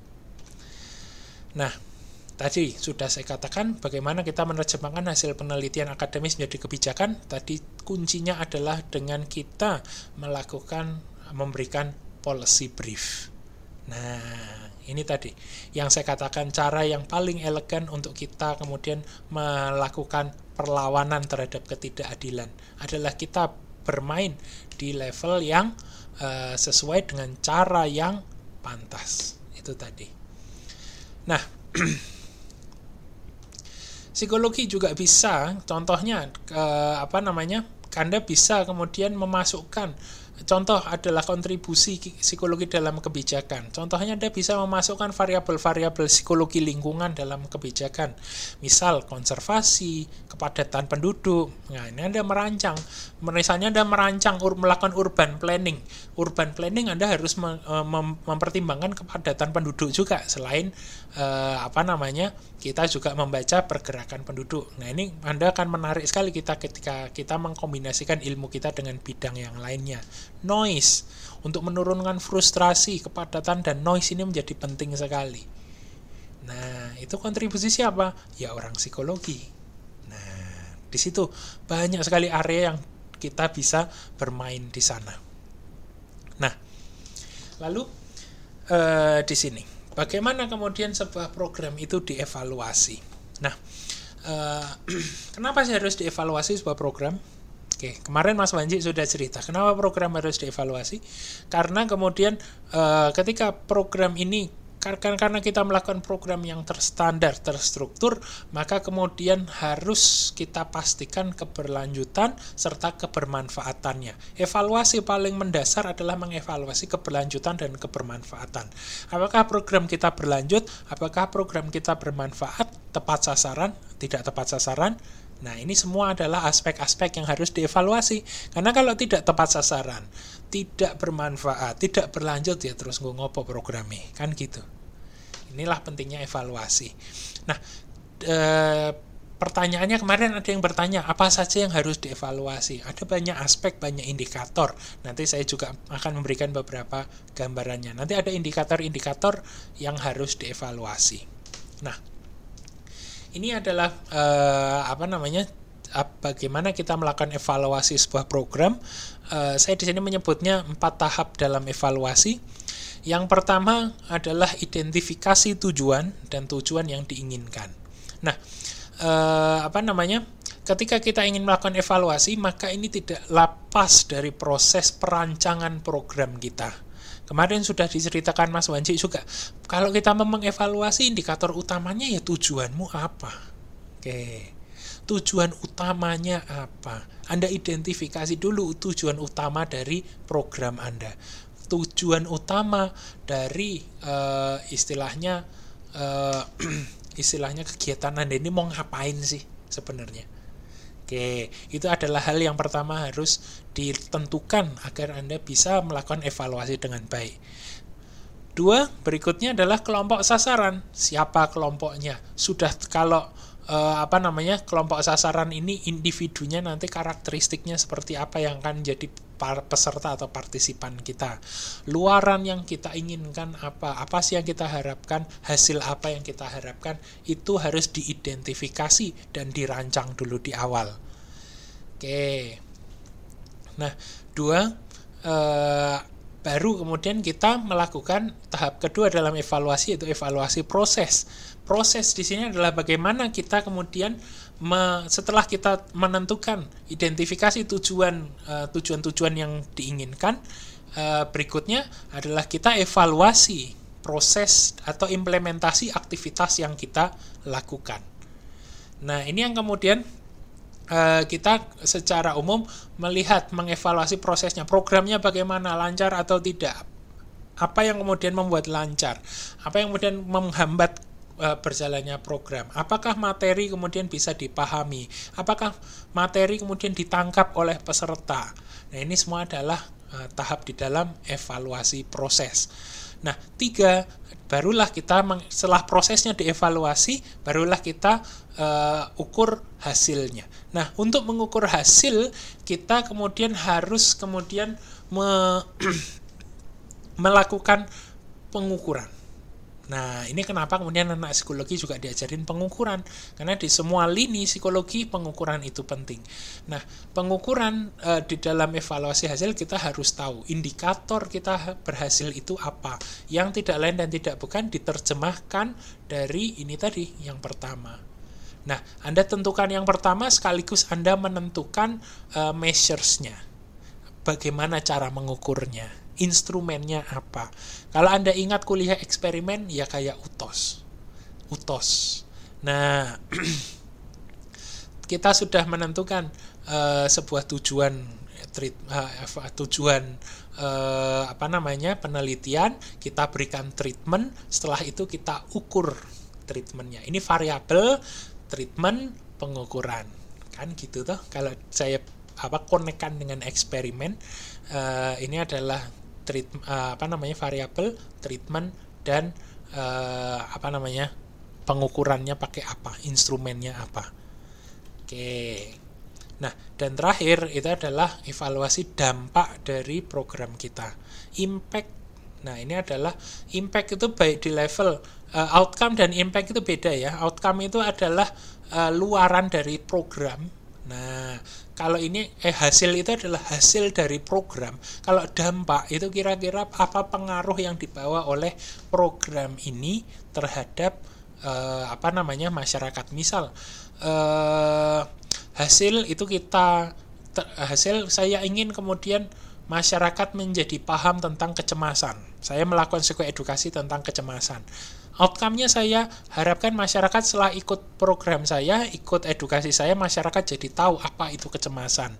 [1.57, 1.73] Nah,
[2.37, 7.17] tadi sudah saya katakan bagaimana kita menerjemahkan hasil penelitian akademis menjadi kebijakan.
[7.25, 9.81] Tadi kuncinya adalah dengan kita
[10.21, 11.01] melakukan
[11.33, 13.33] memberikan policy brief.
[13.89, 15.33] Nah, ini tadi
[15.73, 19.01] yang saya katakan cara yang paling elegan untuk kita kemudian
[19.33, 22.47] melakukan perlawanan terhadap ketidakadilan
[22.79, 23.51] adalah kita
[23.85, 24.33] bermain
[24.75, 25.77] di level yang
[26.21, 28.25] uh, sesuai dengan cara yang
[28.65, 29.37] pantas.
[29.53, 30.09] Itu tadi.
[31.29, 31.41] Nah,
[34.15, 37.65] psikologi juga bisa contohnya uh, apa namanya?
[37.95, 39.95] Anda bisa kemudian memasukkan
[40.43, 43.71] Contoh adalah kontribusi psikologi dalam kebijakan.
[43.71, 48.11] Contohnya Anda bisa memasukkan variabel-variabel psikologi lingkungan dalam kebijakan.
[48.59, 51.71] Misal konservasi, kepadatan penduduk.
[51.71, 52.75] Nah, ini Anda merancang.
[53.23, 55.79] Misalnya Anda merancang melakukan urban planning.
[56.19, 57.75] Urban planning Anda harus e,
[58.27, 60.75] mempertimbangkan kepadatan penduduk juga selain
[61.15, 62.35] eh, apa namanya?
[62.65, 64.73] kita juga membaca pergerakan penduduk.
[64.81, 69.61] Nah, ini Anda akan menarik sekali kita ketika kita mengkombinasikan ilmu kita dengan bidang yang
[69.61, 70.01] lainnya.
[70.45, 71.09] Noise
[71.41, 75.41] untuk menurunkan frustrasi, kepadatan dan noise ini menjadi penting sekali.
[76.45, 78.13] Nah, itu kontribusi siapa?
[78.37, 79.41] Ya orang psikologi.
[80.09, 81.25] Nah, di situ
[81.65, 82.77] banyak sekali area yang
[83.17, 85.13] kita bisa bermain di sana.
[86.41, 86.53] Nah,
[87.61, 87.81] lalu
[88.69, 92.99] eh, di sini Bagaimana kemudian sebuah program itu dievaluasi?
[93.39, 93.55] Nah,
[94.27, 94.67] uh,
[95.39, 97.15] kenapa sih harus dievaluasi sebuah program?
[97.75, 101.03] Oke, kemarin Mas Wanji sudah cerita kenapa program harus dievaluasi.
[101.51, 102.39] Karena kemudian
[102.71, 104.47] uh, ketika program ini
[104.93, 108.21] karena kita melakukan program yang terstandar, terstruktur,
[108.53, 114.37] maka kemudian harus kita pastikan keberlanjutan serta kebermanfaatannya.
[114.37, 118.69] Evaluasi paling mendasar adalah mengevaluasi keberlanjutan dan kebermanfaatan.
[119.09, 120.69] Apakah program kita berlanjut?
[120.93, 122.93] Apakah program kita bermanfaat?
[122.93, 123.73] Tepat sasaran?
[123.97, 125.01] Tidak tepat sasaran?
[125.43, 128.23] Nah, ini semua adalah aspek-aspek yang harus dievaluasi.
[128.55, 130.07] Karena kalau tidak tepat sasaran,
[130.47, 134.63] tidak bermanfaat, tidak berlanjut ya terus ngopo programnya, kan gitu.
[135.51, 136.95] Inilah pentingnya evaluasi.
[137.51, 137.57] Nah,
[138.23, 138.37] e,
[139.35, 142.87] pertanyaannya kemarin ada yang bertanya apa saja yang harus dievaluasi.
[142.87, 144.71] Ada banyak aspek, banyak indikator.
[145.03, 147.03] Nanti saya juga akan memberikan beberapa
[147.35, 147.91] gambarannya.
[147.91, 149.43] Nanti ada indikator-indikator
[149.83, 151.27] yang harus dievaluasi.
[151.83, 152.14] Nah,
[153.35, 154.23] ini adalah e,
[154.87, 155.45] apa namanya
[156.03, 158.75] bagaimana kita melakukan evaluasi sebuah program.
[159.31, 162.41] Uh, saya di sini menyebutnya empat tahap dalam evaluasi.
[163.05, 167.69] Yang pertama adalah identifikasi tujuan dan tujuan yang diinginkan.
[168.25, 168.35] Nah,
[168.99, 170.25] uh, apa namanya?
[170.65, 176.73] Ketika kita ingin melakukan evaluasi, maka ini tidak lepas dari proses perancangan program kita.
[177.25, 179.25] Kemarin sudah diceritakan Mas Wanji juga,
[179.65, 183.33] kalau kita memang evaluasi indikator utamanya ya tujuanmu apa.
[183.97, 184.55] Oke
[185.05, 187.05] tujuan utamanya apa.
[187.29, 191.13] Anda identifikasi dulu tujuan utama dari program Anda.
[191.65, 192.89] Tujuan utama
[193.25, 195.45] dari uh, istilahnya
[195.97, 196.41] uh,
[197.21, 200.34] istilahnya kegiatan Anda ini mau ngapain sih sebenarnya.
[201.05, 207.37] Oke, itu adalah hal yang pertama harus ditentukan agar Anda bisa melakukan evaluasi dengan baik.
[208.57, 210.81] Dua, berikutnya adalah kelompok sasaran.
[210.89, 212.17] Siapa kelompoknya?
[212.33, 213.29] Sudah kalau
[213.69, 219.07] uh, apa namanya kelompok sasaran ini individunya nanti karakteristiknya seperti apa yang akan jadi
[219.67, 221.43] peserta atau partisipan kita.
[221.91, 223.99] Luaran yang kita inginkan apa?
[223.99, 225.27] Apa sih yang kita harapkan?
[225.43, 226.95] Hasil apa yang kita harapkan?
[227.27, 230.87] Itu harus diidentifikasi dan dirancang dulu di awal.
[231.99, 232.63] Oke.
[233.75, 233.91] Nah,
[234.31, 234.71] dua
[235.27, 235.99] uh,
[236.45, 241.25] baru kemudian kita melakukan tahap kedua dalam evaluasi yaitu evaluasi proses.
[241.65, 244.13] Proses di sini adalah bagaimana kita kemudian
[244.61, 250.37] me, setelah kita menentukan identifikasi tujuan uh, tujuan-tujuan yang diinginkan,
[250.93, 253.73] uh, berikutnya adalah kita evaluasi
[254.05, 257.17] proses atau implementasi aktivitas yang kita
[257.49, 258.05] lakukan.
[259.01, 260.05] Nah, ini yang kemudian
[260.89, 262.65] uh, kita secara umum
[263.01, 266.85] melihat mengevaluasi prosesnya, programnya bagaimana lancar atau tidak.
[267.55, 269.19] Apa yang kemudian membuat lancar?
[269.63, 270.99] Apa yang kemudian menghambat
[271.39, 272.67] uh, berjalannya program?
[272.75, 275.07] Apakah materi kemudian bisa dipahami?
[275.39, 275.71] Apakah
[276.11, 278.51] materi kemudian ditangkap oleh peserta?
[278.91, 279.79] Nah, ini semua adalah
[280.11, 282.67] uh, tahap di dalam evaluasi proses.
[283.23, 284.03] Nah, tiga,
[284.45, 288.21] barulah kita setelah prosesnya dievaluasi, barulah kita
[288.59, 290.47] uh, ukur hasilnya.
[290.75, 292.31] Nah, untuk mengukur hasil,
[292.67, 294.75] kita kemudian harus kemudian
[295.11, 295.61] me
[297.23, 297.87] melakukan
[298.51, 299.15] pengukuran.
[299.85, 303.05] Nah, ini kenapa kemudian anak psikologi juga diajarin pengukuran.
[303.37, 306.17] Karena di semua lini psikologi pengukuran itu penting.
[306.73, 306.81] Nah,
[307.13, 312.97] pengukuran e, di dalam evaluasi hasil kita harus tahu indikator kita berhasil itu apa.
[313.29, 315.77] Yang tidak lain dan tidak bukan diterjemahkan
[316.09, 318.14] dari ini tadi yang pertama.
[318.65, 322.01] Nah, Anda tentukan yang pertama sekaligus Anda menentukan
[322.33, 323.37] e, measuresnya.
[324.25, 327.51] Bagaimana cara mengukurnya instrumennya apa.
[327.91, 330.83] Kalau Anda ingat kuliah eksperimen, ya kayak UTOS.
[331.51, 331.89] UTOS.
[332.65, 333.19] Nah,
[335.11, 336.31] kita sudah menentukan
[336.65, 337.93] uh, sebuah tujuan
[338.55, 340.03] treat, uh, tujuan
[340.57, 345.93] uh, apa namanya penelitian, kita berikan treatment, setelah itu kita ukur
[346.47, 347.03] treatmentnya.
[347.03, 347.99] Ini variabel
[348.47, 350.07] treatment pengukuran,
[350.55, 351.19] kan gitu tuh.
[351.29, 351.99] Kalau saya
[352.35, 354.19] apa konekkan dengan eksperimen,
[354.75, 355.79] uh, ini adalah
[356.25, 358.73] treat uh, apa namanya variabel treatment
[359.05, 359.31] dan
[359.77, 361.13] uh, apa namanya
[361.65, 364.09] pengukurannya pakai apa instrumennya apa.
[365.05, 365.69] Oke.
[366.41, 370.91] Nah dan terakhir itu adalah evaluasi dampak dari program kita.
[371.39, 372.04] Impact
[372.45, 373.11] nah ini adalah
[373.57, 375.01] impact itu baik di level
[375.33, 378.29] uh, outcome dan impact itu beda ya outcome itu adalah
[378.69, 380.45] uh, luaran dari program
[380.85, 381.41] nah
[381.75, 384.79] kalau ini eh hasil itu adalah hasil dari program.
[385.03, 388.55] Kalau dampak itu kira-kira apa pengaruh yang dibawa oleh
[388.87, 390.95] program ini terhadap
[391.43, 393.11] eh, apa namanya masyarakat.
[393.11, 393.51] Misal
[393.99, 395.01] eh,
[395.59, 396.95] hasil itu kita
[397.59, 399.27] hasil saya ingin kemudian
[399.65, 402.17] masyarakat menjadi paham tentang kecemasan.
[402.41, 404.61] Saya melakukan psikoedukasi tentang kecemasan
[405.15, 411.31] outcome-nya saya harapkan masyarakat setelah ikut program saya, ikut edukasi saya, masyarakat jadi tahu apa
[411.31, 412.15] itu kecemasan.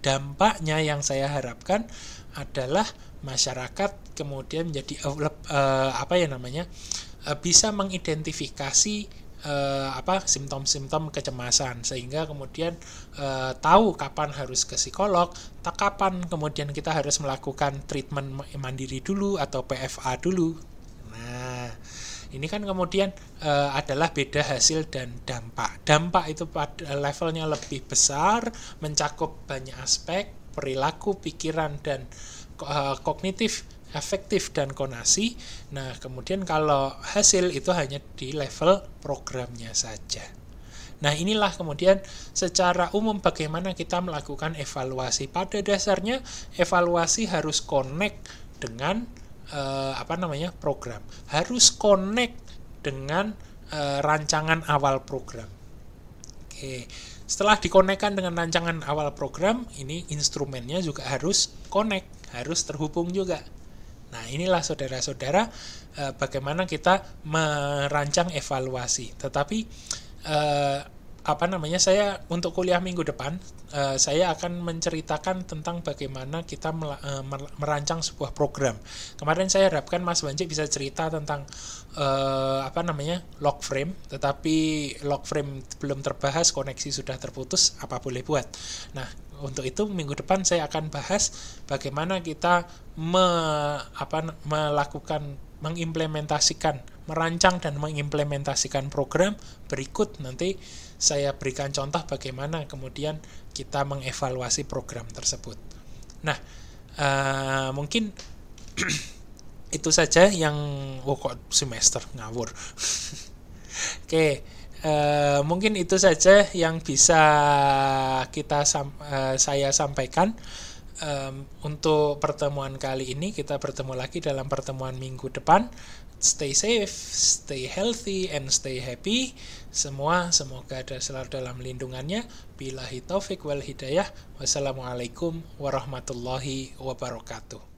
[0.00, 1.86] Dampaknya yang saya harapkan
[2.34, 2.88] adalah
[3.20, 6.64] masyarakat kemudian menjadi uh, apa ya namanya
[7.28, 9.06] uh, bisa mengidentifikasi
[9.44, 12.76] uh, apa simptom-simptom kecemasan sehingga kemudian
[13.20, 19.36] uh, tahu kapan harus ke psikolog, tak kapan kemudian kita harus melakukan treatment mandiri dulu
[19.36, 20.56] atau PFA dulu.
[21.10, 21.68] Nah,
[22.30, 23.10] ini kan kemudian
[23.42, 25.82] e, adalah beda hasil dan dampak.
[25.82, 28.46] Dampak itu pada levelnya lebih besar,
[28.78, 32.06] mencakup banyak aspek, perilaku, pikiran dan
[32.62, 35.34] e, kognitif, efektif dan konasi.
[35.74, 40.22] Nah, kemudian kalau hasil itu hanya di level programnya saja.
[41.00, 41.98] Nah, inilah kemudian
[42.36, 45.32] secara umum bagaimana kita melakukan evaluasi.
[45.32, 46.20] Pada dasarnya
[46.60, 48.28] evaluasi harus connect
[48.60, 49.08] dengan
[49.54, 51.00] uh, apa namanya program
[51.32, 52.36] harus connect
[52.84, 53.34] dengan
[53.72, 55.48] uh, rancangan awal program.
[56.48, 56.84] Oke,
[57.24, 63.40] setelah dikonekkan dengan rancangan awal program, ini instrumennya juga harus connect, harus terhubung juga.
[64.10, 65.42] Nah, inilah saudara-saudara
[65.98, 69.14] uh, bagaimana kita merancang evaluasi.
[69.14, 69.58] Tetapi
[70.26, 70.80] uh,
[71.20, 73.36] apa namanya saya untuk kuliah minggu depan
[73.76, 76.72] uh, saya akan menceritakan tentang bagaimana kita
[77.60, 78.80] merancang sebuah program.
[79.20, 81.44] Kemarin saya harapkan Mas Banci bisa cerita tentang
[82.64, 83.92] apa namanya log frame.
[84.08, 84.56] Tetapi
[85.04, 88.48] log frame belum terbahas koneksi sudah terputus apa boleh buat?
[88.96, 91.32] Nah untuk itu minggu depan saya akan bahas
[91.64, 92.68] bagaimana kita
[93.00, 93.26] me,
[93.80, 99.34] apa, melakukan mengimplementasikan merancang dan mengimplementasikan program
[99.66, 100.56] berikut nanti
[101.00, 103.18] saya berikan contoh bagaimana kemudian
[103.56, 105.56] kita mengevaluasi program tersebut.
[106.22, 106.36] Nah,
[107.00, 108.12] uh, mungkin
[109.76, 110.54] itu saja yang
[111.02, 112.52] oh kok semester ngawur.
[114.04, 114.32] Oke, okay,
[114.84, 117.22] uh, eh, mungkin itu saja yang bisa
[118.28, 120.36] kita uh, saya sampaikan.
[121.00, 125.68] Um, untuk pertemuan kali ini kita bertemu lagi dalam pertemuan minggu depan.
[126.20, 129.32] Stay safe stay healthy and stay happy.
[129.72, 132.28] Semua semoga ada selalu dalam lindungannya.
[132.60, 134.04] Billahi taufik wal hidayah.
[134.36, 137.69] Wassalamualaikum warahmatullahi wabarakatuh